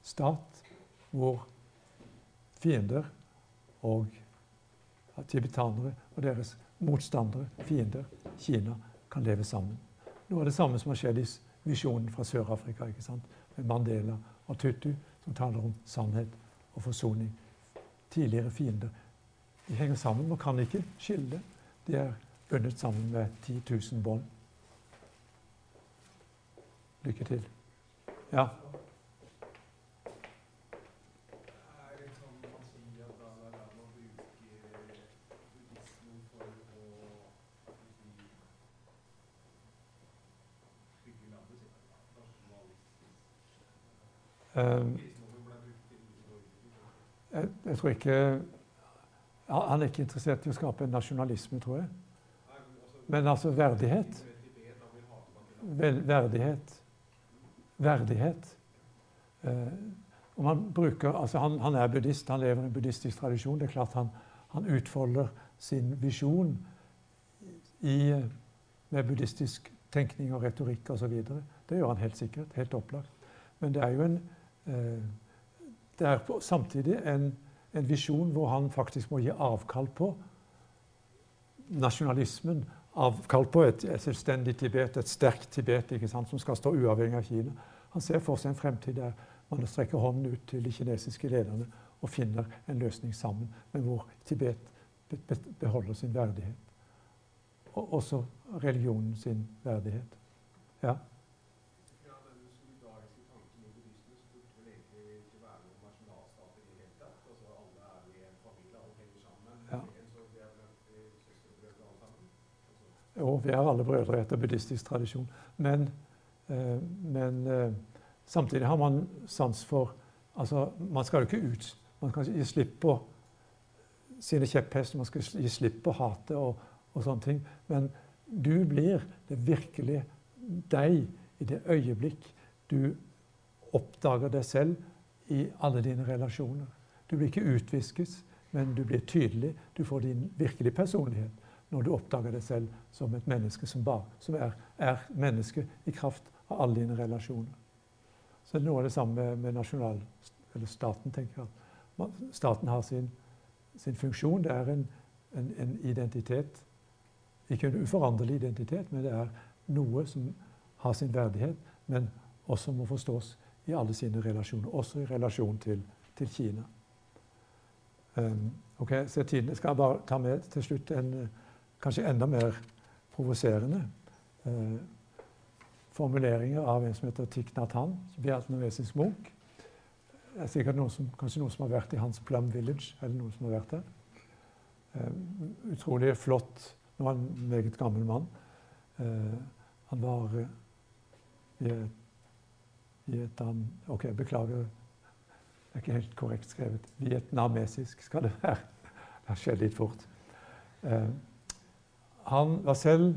stat 0.02 0.64
hvor 1.12 1.48
fiender 2.60 3.04
og 3.82 4.06
tibetanere 5.28 5.94
og 6.16 6.24
deres 6.24 6.58
motstandere, 6.80 7.48
fiender, 7.60 8.04
Kina, 8.40 8.74
kan 9.12 9.24
leve 9.24 9.44
sammen. 9.44 9.80
Noe 10.34 10.42
av 10.42 10.46
det 10.46 10.52
samme 10.52 10.80
som 10.80 10.90
har 10.90 10.98
skjedd 10.98 11.18
i 11.22 11.24
visjonen 11.70 12.08
fra 12.10 12.24
Sør-Afrika, 12.26 12.88
ikke 12.90 13.04
sant? 13.06 13.26
med 13.56 13.68
Mandela 13.70 14.16
og 14.48 14.58
Tutu, 14.58 14.96
som 15.24 15.34
taler 15.38 15.60
om 15.62 15.74
sannhet 15.86 16.32
og 16.74 16.82
forsoning. 16.82 17.30
Tidligere 18.10 18.50
fiender. 18.50 18.90
De 19.68 19.76
henger 19.76 19.96
sammen 19.96 20.32
og 20.32 20.40
kan 20.40 20.60
ikke 20.60 20.82
skille. 20.98 21.42
De 21.88 21.96
er 21.96 22.14
bundet 22.50 22.80
sammen 22.80 23.12
med 23.12 23.28
10 23.44 23.62
000 23.70 24.04
bånd. 24.04 24.24
Lykke 27.04 27.24
til. 27.30 27.46
Ja. 28.32 28.48
Jeg, 47.34 47.48
jeg, 47.66 47.78
tror 47.78 47.90
ikke 47.90 48.42
Han 49.50 49.82
er 49.82 49.86
ikke 49.86 50.02
interessert 50.06 50.46
i 50.46 50.52
å 50.52 50.56
skape 50.56 50.88
nasjonalisme, 50.88 51.60
tror 51.62 51.82
jeg. 51.82 51.88
Men 53.12 53.28
altså 53.28 53.52
verdighet. 53.52 54.26
Vel, 55.62 56.00
verdighet. 56.08 56.84
Verdighet. 57.78 58.58
Uh, 59.44 59.68
om 60.36 60.46
han, 60.46 60.64
bruker, 60.74 61.12
altså 61.12 61.40
han, 61.44 61.60
han, 61.60 61.76
er 61.76 61.88
buddhist, 61.88 62.30
han 62.30 62.40
lever 62.40 62.64
i 62.64 62.66
en 62.66 62.74
buddhistisk 62.74 63.20
tradisjon. 63.20 63.60
Det 63.60 63.68
er 63.68 63.74
klart 63.76 63.94
han, 63.94 64.10
han 64.56 64.66
utfolder 64.66 65.28
sin 65.58 65.94
visjon 66.02 66.56
med 67.82 69.04
buddhistisk 69.04 69.68
tenkning 69.92 70.34
og 70.34 70.44
retorikk 70.44 70.90
osv. 70.96 71.20
Det 71.70 71.78
gjør 71.78 71.92
han 71.92 72.02
helt 72.02 72.18
sikkert. 72.18 72.56
Helt 72.56 72.74
opplagt. 72.74 73.12
Men 73.60 73.76
det 73.76 73.84
er 73.84 73.90
jo 73.98 74.08
en 74.08 74.18
Eh, 74.18 74.43
det 74.66 76.08
er 76.08 76.40
samtidig 76.40 77.00
en, 77.10 77.38
en 77.74 77.90
visjon 77.90 78.32
hvor 78.32 78.48
han 78.50 78.70
faktisk 78.72 79.12
må 79.12 79.20
gi 79.24 79.32
avkall 79.32 79.90
på 79.96 80.14
nasjonalismen. 81.74 82.64
Avkall 82.96 83.46
på 83.50 83.64
et, 83.66 83.86
et 83.90 84.02
selvstendig 84.02 84.56
Tibet, 84.58 84.98
et 84.98 85.10
sterkt 85.10 85.50
Tibet 85.52 85.92
ikke 85.92 86.08
sant, 86.08 86.30
som 86.30 86.40
skal 86.40 86.58
stå 86.60 86.74
uavhengig 86.76 87.18
av 87.18 87.24
Kina. 87.28 87.54
Han 87.94 88.02
ser 88.02 88.22
for 88.22 88.38
seg 88.38 88.54
en 88.54 88.60
fremtid 88.60 88.98
der 88.98 89.14
man 89.50 89.68
strekker 89.68 90.02
hånden 90.02 90.34
ut 90.34 90.46
til 90.50 90.64
de 90.66 90.72
kinesiske 90.74 91.30
lederne 91.30 91.66
og 92.02 92.10
finner 92.10 92.48
en 92.68 92.80
løsning 92.80 93.16
sammen, 93.16 93.50
men 93.72 93.82
hvor 93.82 94.08
Tibet 94.26 94.58
beholder 95.60 95.94
sin 95.94 96.14
verdighet. 96.14 96.56
Og 97.74 97.94
også 97.94 98.24
religionen 98.64 99.16
sin 99.16 99.48
verdighet. 99.64 100.18
Ja. 100.84 100.96
Jo, 113.20 113.36
vi 113.44 113.50
er 113.50 113.62
alle 113.62 113.86
brødre 113.86 114.22
etter 114.22 114.38
buddhistisk 114.38 114.86
tradisjon. 114.86 115.30
Men, 115.58 115.90
eh, 116.50 116.80
men 117.04 117.48
eh, 117.48 117.74
samtidig 118.26 118.68
har 118.68 118.76
man 118.76 119.08
sans 119.28 119.66
for 119.66 119.96
altså, 120.36 120.72
Man 120.80 121.04
skal 121.04 121.18
jo 121.18 121.22
ikke 121.22 121.48
ut 121.48 121.80
Man 122.02 122.12
skal 122.12 122.34
gi 122.34 122.44
slipp 122.44 122.80
på 122.82 123.00
sine 124.20 124.48
kjepphester, 124.48 124.98
man 124.98 125.06
skal 125.06 125.22
gi 125.22 125.50
slipp 125.50 125.84
på 125.84 125.92
hatet 125.92 126.36
og, 126.38 126.60
og, 126.94 127.04
sånne 127.04 127.22
ting. 127.22 127.40
Men 127.68 127.90
du 128.28 128.66
blir 128.66 129.04
det 129.30 129.38
virkelig 129.48 130.04
deg 130.72 131.08
i 131.40 131.48
det 131.48 131.62
øyeblikk 131.68 132.28
du 132.72 132.94
oppdager 133.74 134.32
deg 134.32 134.46
selv 134.46 135.32
i 135.32 135.48
alle 135.60 135.82
dine 135.84 136.08
relasjoner. 136.08 136.68
Du 137.10 137.18
blir 137.18 137.28
ikke 137.28 137.56
utviskes, 137.56 138.24
men 138.52 138.76
du 138.76 138.84
blir 138.88 139.04
tydelig. 139.08 139.54
Du 139.78 139.84
får 139.84 140.00
din 140.00 140.30
virkelige 140.38 140.76
personlighet 140.76 141.44
når 141.74 141.82
du 141.82 141.94
oppdager 141.96 142.32
deg 142.32 142.44
selv 142.44 142.68
som 142.94 143.16
et 143.16 143.28
menneske 143.28 143.68
som, 143.68 143.84
bar, 143.84 144.06
som 144.22 144.36
er, 144.36 144.54
er, 144.78 145.02
menneske 145.10 145.66
i 145.86 145.92
kraft 145.92 146.30
av 146.50 146.62
alle 146.62 146.82
dine 146.82 146.98
relasjoner. 146.98 147.54
Så 148.44 148.58
det 148.58 148.62
er 148.62 148.68
noe 148.68 148.82
av 148.82 148.88
det 148.88 148.94
samme 148.94 149.28
med 149.40 149.56
nasjonal, 149.56 150.02
eller 150.54 150.70
staten. 150.70 151.12
tenker 151.12 151.42
jeg. 151.42 152.10
Staten 152.32 152.68
har 152.68 152.82
sin, 152.82 153.10
sin 153.76 153.96
funksjon. 153.96 154.44
Det 154.44 154.52
er 154.52 154.70
en, 154.70 154.88
en, 155.34 155.54
en, 155.58 155.78
identitet. 155.84 156.64
Ikke 157.50 157.68
en 157.68 157.82
uforanderlig 157.82 158.36
identitet, 158.36 158.92
men 158.92 159.04
det 159.04 159.14
er 159.14 159.32
noe 159.74 160.06
som 160.08 160.30
har 160.84 160.94
sin 160.94 161.14
verdighet, 161.14 161.58
men 161.88 162.10
også 162.48 162.72
må 162.72 162.86
forstås 162.86 163.38
i 163.66 163.74
alle 163.74 163.94
sine 163.94 164.22
relasjoner. 164.22 164.70
Også 164.70 165.00
i 165.00 165.06
relasjon 165.06 165.58
til, 165.58 165.82
til 166.18 166.30
Kina. 166.30 166.64
Um, 168.16 168.52
ok, 168.78 168.94
så 169.08 169.24
tiden. 169.24 169.50
Jeg 169.50 169.58
skal 169.58 169.76
bare 169.76 170.02
ta 170.08 170.18
med 170.18 170.40
til 170.54 170.64
slutt 170.64 170.92
en 170.92 171.30
kanskje 171.84 172.08
enda 172.08 172.28
mer 172.30 172.58
provoserende 173.16 173.82
eh, 174.44 174.76
formuleringer 175.94 176.62
av 176.62 176.86
en 176.86 176.96
som 176.96 177.10
heter 177.10 177.26
Thich 177.26 177.52
Nhat 177.56 177.74
Han, 177.78 177.98
vietnamesisk 178.18 178.96
munk. 178.98 179.30
Det 180.34 180.46
er 180.46 180.50
sikkert 180.50 180.80
noen 180.80 180.90
som, 180.90 181.10
kanskje 181.20 181.44
noen 181.44 181.54
som 181.54 181.68
har 181.68 181.76
vært 181.76 181.94
i 181.94 182.02
hans 182.02 182.22
Plum 182.26 182.48
Village. 182.54 182.96
eller 183.02 183.16
noen 183.20 183.34
som 183.36 183.46
har 183.48 183.60
vært 183.60 183.76
der. 183.76 183.84
Eh, 184.94 185.12
utrolig 185.74 186.16
flott 186.18 186.72
Nå 186.94 187.08
var 187.08 187.16
han 187.16 187.24
en 187.26 187.48
meget 187.50 187.78
gammel 187.78 188.04
mann. 188.06 188.26
Eh, 189.02 189.38
han 189.90 190.02
var 190.02 190.36
an, 193.42 193.64
OK, 193.88 194.06
beklager. 194.14 194.68
Det 194.68 195.74
er 195.74 195.82
ikke 195.82 195.96
helt 195.98 196.16
korrekt 196.16 196.50
skrevet. 196.54 196.90
Vietnamesisk 197.02 198.02
skal 198.06 198.28
det 198.28 198.32
være. 198.44 198.62
Det 199.24 199.32
har 199.32 199.40
skjedd 199.40 199.62
litt 199.64 199.74
fort. 199.74 200.06
Han 202.26 202.66
var 202.66 202.74
selv 202.74 203.16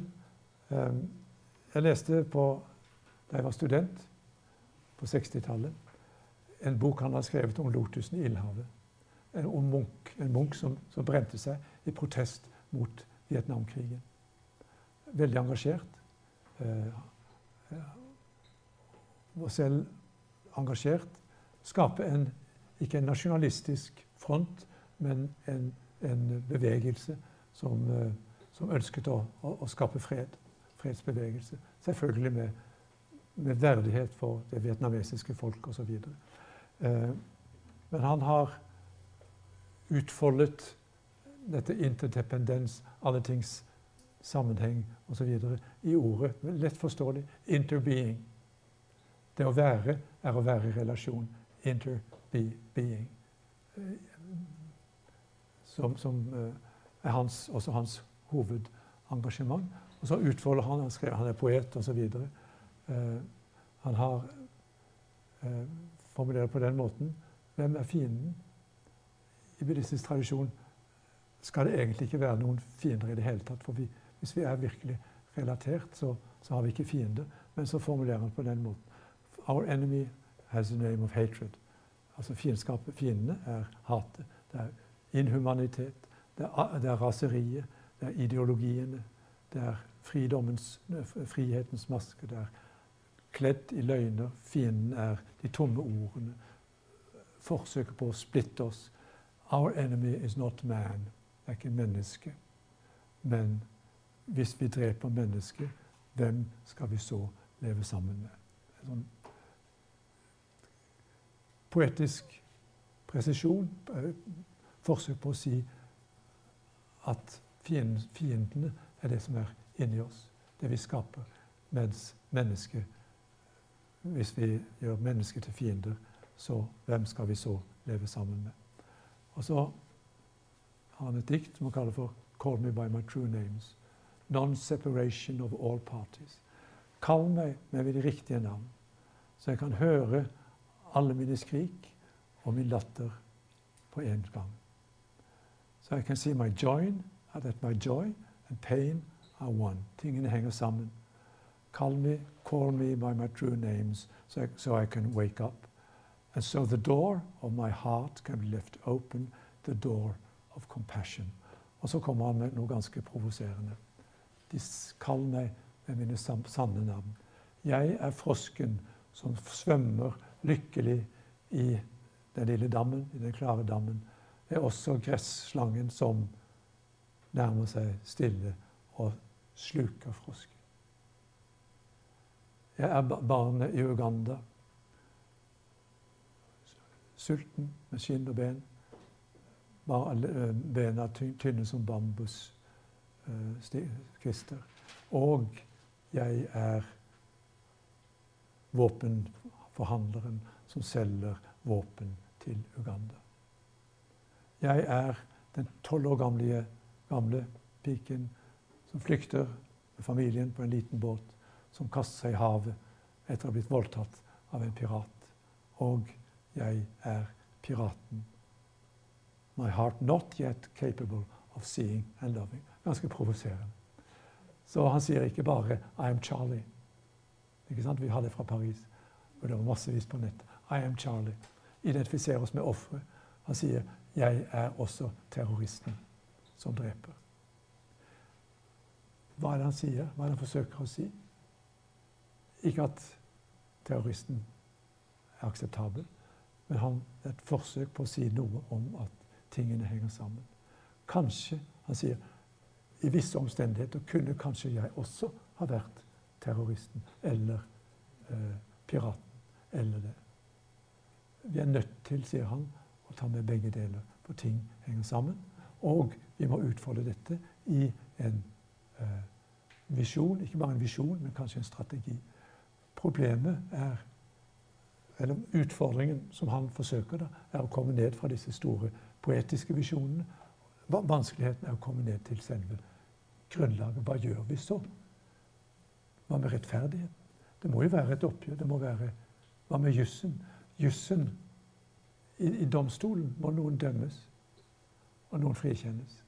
eh, 0.71 0.95
Jeg 1.75 1.83
leste 1.83 2.25
på, 2.25 2.63
da 3.31 3.37
jeg 3.37 3.45
var 3.45 3.51
student 3.51 4.09
på 4.97 5.05
60-tallet, 5.05 5.73
en 6.65 6.79
bok 6.79 7.01
han 7.01 7.13
har 7.13 7.23
skrevet 7.23 7.59
om 7.59 7.69
lotusen 7.69 8.19
i 8.19 8.25
Ildhavet. 8.25 8.67
En, 9.35 9.47
om 9.47 9.65
munk, 9.65 10.15
en 10.19 10.33
munk 10.33 10.55
som, 10.55 10.79
som, 10.91 11.05
brente 11.05 11.39
seg 11.39 11.85
i 11.85 11.93
protest 11.93 12.49
mot 12.71 13.05
Vietnamkrigen. 13.29 14.01
Veldig 15.13 15.39
engasjert. 15.39 16.01
Eh, 16.59 17.77
var 19.35 19.49
selv 19.49 19.85
engasjert. 20.57 21.21
Skape 21.63 22.05
en, 22.05 22.33
ikke 22.81 22.99
en 22.99 23.11
nasjonalistisk 23.11 24.07
front, 24.17 24.67
men 24.99 25.29
en, 25.47 25.75
en 26.01 26.45
bevegelse 26.49 27.19
som, 27.53 27.91
eh, 27.91 28.13
som 28.57 28.71
ønsket 28.73 29.09
å, 29.13 29.21
å, 29.43 29.53
å, 29.61 29.69
skape 29.69 30.01
fred. 30.01 30.37
Fredsbevegelse. 30.81 31.59
Selvfølgelig 31.85 32.33
med, 32.33 32.49
med 33.35 33.61
verdighet 33.61 34.15
for 34.17 34.43
det 34.51 34.63
vietnamesiske 34.65 35.35
folk 35.35 35.69
osv. 35.69 35.91
Eh, 36.81 37.11
men 37.91 38.01
han 38.01 38.23
har 38.23 38.57
utfoldet 39.89 40.77
dette 41.47 41.77
interdependens, 41.79 42.83
alle 43.03 43.21
tings 43.21 43.61
sammenheng 44.21 44.87
osv. 45.09 45.39
i 45.83 45.95
ordet. 45.97 46.35
Lett 46.43 46.77
forståelig. 46.77 47.25
Interbeing. 47.47 48.19
Det 49.37 49.47
å 49.47 49.53
være 49.53 49.99
er 50.23 50.37
å 50.37 50.43
være 50.43 50.71
i 50.71 50.75
relasjon. 50.81 51.29
Interbeing. 51.63 53.07
Som, 55.77 55.97
som 56.01 56.23
uh, 56.33 56.51
er 57.05 57.13
hans, 57.13 57.49
også 57.53 57.73
hans 57.73 58.01
hovedengasjement. 58.27 59.67
Og 60.01 60.09
så 60.09 60.17
utfolder 60.17 60.63
han 60.63 60.81
Han, 60.81 60.91
skrev, 60.91 61.15
han 61.15 61.27
er 61.27 61.33
poet 61.33 61.77
osv. 61.77 61.99
Eh, 62.89 63.21
han 63.83 63.95
har 63.95 64.25
eh, 65.43 65.65
formulert 66.15 66.51
på 66.51 66.59
den 66.59 66.77
måten 66.77 67.17
Hvem 67.55 67.77
er 67.77 67.83
fienden? 67.83 68.37
I 69.61 69.65
buddhistisk 69.65 70.05
tradisjon 70.05 70.51
skal 71.41 71.67
det 71.67 71.81
egentlig 71.81 72.03
ikke 72.03 72.21
være 72.21 72.39
noen 72.39 72.59
fiender 72.59 73.09
i 73.09 73.15
det 73.15 73.25
hele 73.25 73.41
tatt. 73.41 73.63
For 73.65 73.73
vi, 73.73 73.87
hvis 74.21 74.37
vi 74.37 74.43
er 74.43 74.57
virkelig 74.57 74.99
relatert, 75.39 75.89
så, 75.93 76.15
så, 76.43 76.55
har 76.55 76.63
vi 76.63 76.69
ikke 76.69 76.85
fiender. 76.85 77.25
Men 77.55 77.67
så 77.67 77.79
formulerer 77.79 78.19
han 78.19 78.31
på 78.31 78.43
den 78.43 78.63
måten. 78.63 78.83
Our 79.47 79.65
enemy 79.65 80.07
has 80.49 80.73
a 80.73 80.75
name 80.75 81.05
of 81.05 81.15
hatred. 81.15 81.57
Altså 82.17 82.35
fiendskapet, 82.35 82.95
Fiendene 82.95 83.39
er 83.47 83.65
hatet. 83.83 84.25
Det 84.53 84.61
er 84.61 84.69
inhumanitet. 85.19 85.95
Det 86.39 86.47
er, 86.47 86.79
det 86.83 86.91
er 86.91 87.03
raseriet. 87.03 87.65
Det 88.01 88.09
er 88.09 88.23
ideologiene. 88.23 89.05
Det 89.53 89.63
er 89.63 89.77
frihetens 91.25 91.89
maske. 91.89 92.27
Det 92.27 92.39
er 92.39 92.47
kledd 93.33 93.73
i 93.73 93.81
løgner. 93.81 94.31
Fienden 94.43 94.93
er 94.93 95.17
de 95.43 95.49
tomme 95.49 95.81
ordene. 95.81 96.35
Forsøket 97.39 97.97
på 97.97 98.11
å 98.11 98.17
splitte 98.17 98.65
oss. 98.65 98.93
Our 99.51 99.71
enemy 99.79 100.15
is 100.25 100.37
not 100.37 100.65
man. 100.65 101.09
Det 101.45 101.53
er 101.53 101.59
ikke 101.59 101.71
menneske. 101.71 102.35
Men 103.23 103.63
hvis 104.27 104.61
vi 104.61 104.69
dreper 104.69 105.09
mennesket, 105.09 105.69
hvem 106.15 106.47
skal 106.65 106.91
vi 106.91 106.97
så 106.97 107.29
leve 107.61 107.85
sammen 107.85 108.19
med? 108.21 108.31
En 108.83 108.89
sånn 108.89 109.05
poetisk 111.71 112.43
presisjon, 113.07 113.71
eh, 113.95 114.13
forsøk 114.83 115.21
på 115.21 115.31
å 115.31 115.37
si 115.37 115.65
at 117.07 117.41
fiendene 117.67 118.73
er 119.03 119.09
det 119.09 119.21
som 119.23 119.37
er 119.37 119.55
inni 119.79 120.01
oss, 120.01 120.31
det 120.61 120.71
vi 120.71 120.77
skaper. 120.77 121.23
Mens 121.71 122.15
mennesket 122.31 122.85
Hvis 124.03 124.37
vi 124.37 124.61
gjør 124.81 124.97
mennesket 124.97 125.43
til 125.43 125.53
fiender, 125.53 125.95
så 126.37 126.65
hvem 126.87 127.07
skal 127.07 127.29
vi 127.29 127.35
så 127.35 127.59
leve 127.85 128.07
sammen 128.07 128.43
med? 128.43 128.51
Og 129.35 129.45
så 129.45 129.71
har 130.91 131.07
han 131.07 131.17
et 131.17 131.29
dikt 131.29 131.57
som 131.57 131.67
han 131.67 131.73
kaller 131.73 131.93
for 131.93 132.15
'Call 132.41 132.59
me 132.61 132.73
by 132.73 132.89
my 132.97 133.03
true 133.03 133.27
names'. 133.27 133.77
Non-separation 134.29 135.41
of 135.41 135.53
all 135.53 135.79
parties. 135.79 136.41
Kall 137.03 137.29
meg 137.29 137.57
med 137.71 137.95
de 137.95 138.01
riktige 138.01 138.41
navn, 138.41 138.65
så 139.39 139.51
jeg 139.51 139.59
kan 139.59 139.73
høre 139.73 140.27
alle 140.95 141.15
mine 141.15 141.37
skrik 141.37 141.95
og 142.43 142.55
min 142.55 142.69
latter 142.69 143.11
på 143.91 144.01
en 144.01 144.27
gang. 144.33 144.51
Så 145.81 145.95
jeg 145.95 146.05
kan 146.05 146.17
si 146.17 146.33
my 146.33 146.49
joy, 147.37 147.51
that 147.51 147.63
my 147.63 147.73
joy 147.75 148.13
and 148.49 148.61
pain 148.61 149.03
are 149.41 149.51
one. 149.51 149.77
Tingene 149.99 150.29
henger 150.29 150.53
sammen. 150.53 150.91
Call 151.73 151.91
me, 151.91 152.19
call 152.45 152.73
me 152.73 152.95
by 152.95 153.13
my 153.13 153.27
true 153.29 153.57
names, 153.57 154.09
so 154.29 154.43
I, 154.43 154.49
so 154.57 154.77
I 154.77 154.87
can 154.87 155.13
wake 155.15 155.41
up. 155.41 155.67
And 156.35 156.45
so 156.45 156.65
the 156.65 156.77
door 156.77 157.23
of 157.43 157.53
my 157.53 157.71
heart 157.71 158.23
can 158.25 158.37
be 158.37 158.57
left 158.57 158.79
open, 158.87 159.31
the 159.65 159.75
door 159.75 160.15
of 160.55 160.69
compassion. 160.69 161.27
Og 161.81 161.89
så 161.89 161.99
kommer 162.01 162.27
han 162.27 162.39
med 162.39 162.53
noe 162.53 162.67
ganske 162.67 163.03
provoserende. 163.03 163.77
De 164.53 164.59
kaller 165.01 165.27
meg 165.27 165.51
med 165.87 165.97
mine 165.97 166.17
sanne 166.17 166.85
navn. 166.87 167.17
Jeg 167.65 167.97
er 168.01 168.11
frosken 168.11 168.81
som 169.13 169.37
svømmer 169.37 170.17
lykkelig 170.43 171.07
i 171.51 171.79
den 172.37 172.47
lille 172.47 172.69
dammen, 172.69 173.11
i 173.15 173.19
den 173.19 173.33
klare 173.33 173.63
dammen. 173.63 174.03
Jeg 174.51 174.57
er 174.57 174.65
også 174.65 174.99
gresslangen 175.05 175.91
som 175.91 176.29
nærmer 177.37 177.69
seg 177.71 177.95
stille 178.05 178.55
og 178.97 179.13
sluker 179.55 180.13
frosken. 180.13 180.53
Jeg 182.79 182.91
er 182.91 183.03
barnet 183.09 183.75
i 183.75 183.85
Uganda. 183.85 184.37
Sulten 187.17 187.71
med 187.91 188.01
skinn 188.01 188.29
og 188.29 188.37
ben. 188.37 188.61
Eh, 189.87 190.53
bena 190.75 191.07
tynne 191.15 191.65
som 191.67 191.87
bambus 191.87 192.57
Eh. 193.27 194.59
Og 195.11 195.47
jeg 196.13 196.47
er 196.53 196.83
våpenforhandleren 198.71 200.41
som 200.67 200.83
selger 200.83 201.35
våpen 201.63 202.17
til 202.41 202.63
Uganda. 202.79 203.15
Jeg 204.61 204.85
er 204.89 205.15
den 205.57 205.69
tolv 205.83 206.07
år 206.07 206.17
gamle, 206.17 206.67
gamle 207.09 207.47
piken 207.83 208.29
som 208.91 209.01
flykter 209.01 209.47
med 209.97 210.05
familien 210.05 210.53
på 210.53 210.63
en 210.63 210.71
liten 210.71 211.01
båt, 211.01 211.35
som 211.71 211.89
kaster 211.89 212.27
seg 212.27 212.37
i 212.37 212.41
havet 212.41 212.75
etter 213.27 213.47
å 213.47 213.51
ha 213.51 213.57
blitt 213.57 213.71
voldtatt 213.71 214.23
av 214.55 214.63
en 214.63 214.73
pirat. 214.73 215.29
Og 215.85 216.09
jeg 216.57 216.87
er 217.05 217.27
piraten. 217.63 218.25
My 219.57 219.69
heart 219.73 220.01
not 220.01 220.41
yet 220.41 220.69
capable 220.75 221.25
of 221.57 221.65
seeing 221.65 222.05
and 222.21 222.35
loving 222.35 222.63
ganske 222.87 223.09
provoserende. 223.09 223.67
Så 224.67 224.89
han 224.89 225.01
sier 225.01 225.23
ikke 225.23 225.43
bare 225.43 225.79
'I 225.99 226.11
am 226.11 226.19
Charlie'. 226.23 226.65
Ikke 227.71 227.83
sant? 227.83 228.01
Vi 228.01 228.09
har 228.09 228.21
det 228.21 228.33
fra 228.33 228.43
Paris, 228.43 228.87
og 229.43 229.49
det 229.49 229.57
var 229.57 229.65
massevis 229.65 230.07
på 230.07 230.19
nett. 230.19 230.45
'I 230.71 230.85
am 230.85 230.95
Charlie'. 230.95 231.37
Identifiserer 231.83 232.39
oss 232.39 232.55
med 232.55 232.63
offeret. 232.63 233.03
Han 233.43 233.55
sier 233.55 233.83
'Jeg 234.17 234.47
er 234.53 234.71
også 234.81 235.11
terroristen 235.31 235.95
som 236.59 236.75
dreper'. 236.75 237.15
Hva 239.37 239.53
er 239.53 239.57
det 239.57 239.65
han 239.65 239.73
sier? 239.73 240.07
Hva 240.15 240.25
er 240.25 240.29
det 240.29 240.39
han 240.39 240.47
forsøker 240.47 240.83
å 240.83 240.87
si? 240.87 241.11
Ikke 242.63 242.83
at 242.83 243.03
terroristen 243.85 244.47
er 245.41 245.47
akseptabel, 245.47 246.07
men 246.69 246.79
han 246.79 247.03
et 247.25 247.41
forsøk 247.45 247.93
på 247.95 248.03
å 248.03 248.07
si 248.11 248.29
noe 248.29 248.63
om 248.71 248.89
at 249.03 249.27
tingene 249.51 249.85
henger 249.85 250.09
sammen. 250.09 250.45
Kanskje 251.09 251.61
han 251.87 251.95
sier 251.95 252.17
i 253.01 253.09
visse 253.13 253.39
omstendigheter 253.39 254.01
kunne 254.09 254.35
kanskje 254.35 254.73
jeg 254.75 254.91
også 254.97 255.31
ha 255.61 255.67
vært 255.67 256.03
terroristen 256.41 257.03
eller 257.23 257.61
eh, 258.31 258.57
piraten 258.87 259.23
eller 259.73 260.01
det. 260.01 260.15
Vi 261.43 261.59
er 261.59 261.65
nødt 261.65 262.05
til, 262.05 262.25
sier 262.25 262.45
han, 262.45 262.65
å 263.07 263.15
ta 263.15 263.29
med 263.29 263.47
begge 263.47 263.71
deler, 263.71 264.01
for 264.25 264.35
ting 264.35 264.57
henger 264.87 265.03
sammen. 265.07 265.37
Og 265.83 266.15
vi 266.39 266.47
må 266.47 266.61
utfolde 266.63 267.05
dette 267.05 267.39
i 267.67 267.87
en 268.19 268.43
eh, 269.01 269.23
visjon, 269.89 270.41
ikke 270.41 270.59
bare 270.59 270.77
en 270.77 270.81
visjon, 270.81 271.19
men 271.21 271.33
kanskje 271.37 271.63
en 271.63 271.69
strategi. 271.69 272.19
Problemet 272.97 273.59
er 273.73 273.97
eller 275.19 275.37
Utfordringen 275.53 276.23
som 276.31 276.49
han 276.49 276.69
forsøker, 276.71 277.17
da, 277.17 277.27
er 277.53 277.63
å 277.65 277.71
komme 277.73 277.95
ned 277.97 278.13
fra 278.13 278.29
disse 278.29 278.53
store 278.53 278.91
poetiske 279.25 279.75
visjonene 279.75 280.25
Vanskeligheten 280.89 281.67
er 281.67 281.75
å 281.75 281.81
komme 281.83 282.05
ned 282.07 282.21
til 282.29 282.39
selve 282.39 282.77
grunnlaget. 283.51 284.05
Hva 284.07 284.15
gjør 284.23 284.45
vi 284.47 284.57
så? 284.61 284.77
Hva 286.29 286.39
med 286.39 286.53
rettferdighet? 286.53 287.25
Det 287.63 287.71
må 287.73 287.83
jo 287.83 287.91
være 287.91 288.15
et 288.15 288.25
oppgjør. 288.25 288.55
Det 288.61 288.69
må 288.71 288.79
være 288.79 289.11
Hva 289.67 289.81
med 289.83 289.97
jussen? 289.99 290.37
Jussen 290.79 291.25
i, 292.39 292.47
i 292.63 292.69
domstolen 292.71 293.35
må 293.41 293.51
noen 293.51 293.77
dømmes, 293.77 294.21
og 295.31 295.41
noen 295.41 295.59
frikjennes. 295.59 296.21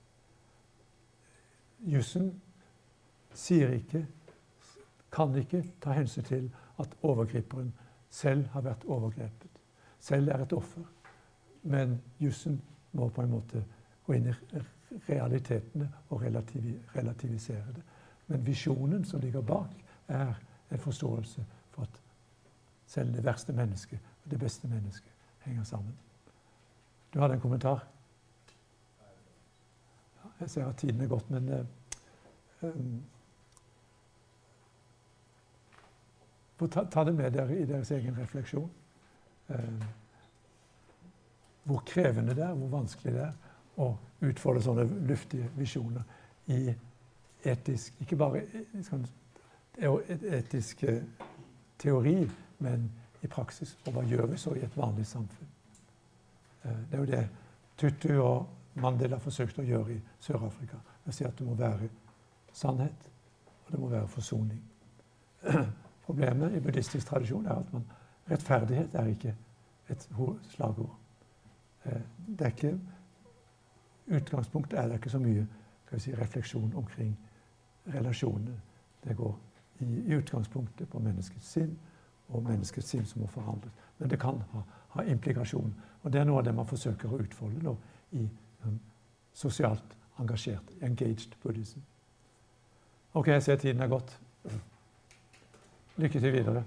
Jussen 1.86 2.32
sier 3.34 3.70
ikke, 3.72 4.06
kan 5.12 5.34
ikke 5.36 5.62
ta 5.80 5.94
hensyn 5.96 6.24
til 6.24 6.50
at 6.78 6.96
overgriperen 7.02 7.72
selv 8.10 8.46
har 8.52 8.64
vært 8.66 8.84
overgrepet. 8.84 9.60
Selv 10.00 10.28
er 10.28 10.42
et 10.42 10.52
offer. 10.52 10.84
Men 11.62 12.00
jussen 12.20 12.60
må 12.92 13.08
på 13.08 13.22
en 13.22 13.30
måte 13.30 13.64
gå 14.06 14.16
inn 14.16 14.28
i 14.30 14.34
realitetene 15.08 15.88
og 16.08 16.22
relativisere 16.22 17.72
det. 17.74 17.82
Men 18.26 18.46
visjonen 18.46 19.04
som 19.04 19.20
ligger 19.20 19.40
bak, 19.40 19.72
er 20.08 20.34
en 20.70 20.78
forståelse 20.78 21.44
for 21.70 21.82
at 21.82 22.02
selv 22.86 23.14
det 23.14 23.24
verste 23.24 23.52
mennesket 23.52 23.98
og 24.24 24.30
det 24.30 24.38
beste 24.40 24.68
mennesket 24.68 25.12
henger 25.44 25.64
sammen. 25.64 25.96
Du 27.14 27.20
hadde 27.20 27.34
en 27.34 27.40
kommentar? 27.40 27.86
Jeg 30.40 30.50
ser 30.50 30.66
at 30.66 30.76
tiden 30.78 31.00
er 31.02 31.10
gått, 31.10 31.30
men 31.30 31.48
uh, 31.48 32.68
um, 32.68 32.98
ta, 36.66 36.84
ta, 36.84 37.04
det 37.04 37.14
med 37.14 37.32
dere 37.34 37.58
i 37.58 37.66
deres 37.66 37.90
egen 37.94 38.18
refleksjon. 38.18 38.70
Uh, 39.48 39.86
hvor 41.68 41.82
krevende 41.86 42.34
det 42.34 42.44
er, 42.44 42.54
hvor 42.54 42.70
vanskelig 42.78 43.14
det 43.14 43.24
er 43.26 43.82
å 43.82 43.90
utfolde 44.24 44.62
sånne 44.64 44.86
luftige 45.08 45.50
visjoner 45.58 46.02
i 46.50 46.62
etisk 47.46 48.00
Ikke 48.02 48.16
bare 48.18 48.40
sånn, 48.82 49.04
etisk 49.78 50.82
teori, 51.78 52.16
men 52.58 52.88
i 53.22 53.30
praksis. 53.30 53.76
Og 53.86 53.94
hva 53.94 54.04
gjør 54.06 54.26
vi 54.32 54.38
så 54.40 54.54
i 54.56 54.64
et 54.66 54.76
vanlig 54.76 55.06
samfunn? 55.06 55.50
Eh, 56.64 56.80
det 56.90 56.98
er 56.98 57.04
jo 57.04 57.10
det 57.12 57.24
Tutu 57.78 58.12
og 58.18 58.48
Mandela 58.80 59.18
forsøkte 59.22 59.62
å 59.62 59.66
gjøre 59.68 59.94
i 59.94 60.00
Sør-Afrika. 60.20 60.78
Jeg 61.06 61.14
sier 61.14 61.28
at 61.28 61.38
det 61.38 61.46
må 61.46 61.54
være 61.58 61.88
sannhet, 62.52 63.10
og 63.66 63.72
det 63.72 63.80
må 63.80 63.88
være 63.92 64.08
forsoning. 64.08 64.62
Problemet 66.06 66.56
i 66.56 66.60
buddhistisk 66.60 67.06
tradisjon 67.06 67.46
er 67.46 67.60
at 67.60 67.72
man, 67.72 67.84
rettferdighet 68.30 68.94
er 68.94 69.10
ikke 69.12 69.34
et 69.88 70.08
slagord. 70.52 70.94
Eh, 71.84 72.00
det 72.38 72.46
er 72.46 72.54
ikke 72.56 72.78
Utgangspunktet 74.08 74.78
er 74.78 74.86
det 74.88 74.94
ikke 74.94 75.10
så 75.10 75.18
mye 75.20 75.42
si, 75.98 76.14
refleksjon 76.16 76.72
omkring 76.76 77.12
relasjonene. 77.92 78.54
Det 79.04 79.16
går 79.16 79.34
i, 79.80 79.84
i 79.84 80.16
utgangspunktet 80.16 80.88
på 80.88 80.98
menneskets 80.98 81.50
sinn 81.52 81.74
og 82.28 82.42
menneskets 82.44 82.88
sinn 82.88 83.06
som 83.06 83.22
må 83.22 83.28
forhandles. 83.32 83.72
Men 83.98 84.10
det 84.10 84.20
kan 84.20 84.40
ha, 84.52 84.62
ha 84.94 85.04
implikasjon. 85.04 85.74
Og 86.02 86.12
det 86.12 86.20
er 86.20 86.28
noe 86.28 86.40
av 86.40 86.46
det 86.48 86.54
man 86.56 86.68
forsøker 86.68 87.12
å 87.12 87.20
utfolde 87.20 87.60
nå 87.64 87.76
i 88.16 88.24
sosialt 89.38 89.96
engasjert, 90.18 90.72
engaged 90.82 91.36
buddhism. 91.42 91.78
Ok, 93.14 93.28
jeg 93.28 93.42
ser 93.42 93.56
tiden 93.56 93.82
er 93.82 93.90
gått. 93.90 94.18
Lykke 95.98 96.20
til 96.20 96.32
videre. 96.32 96.64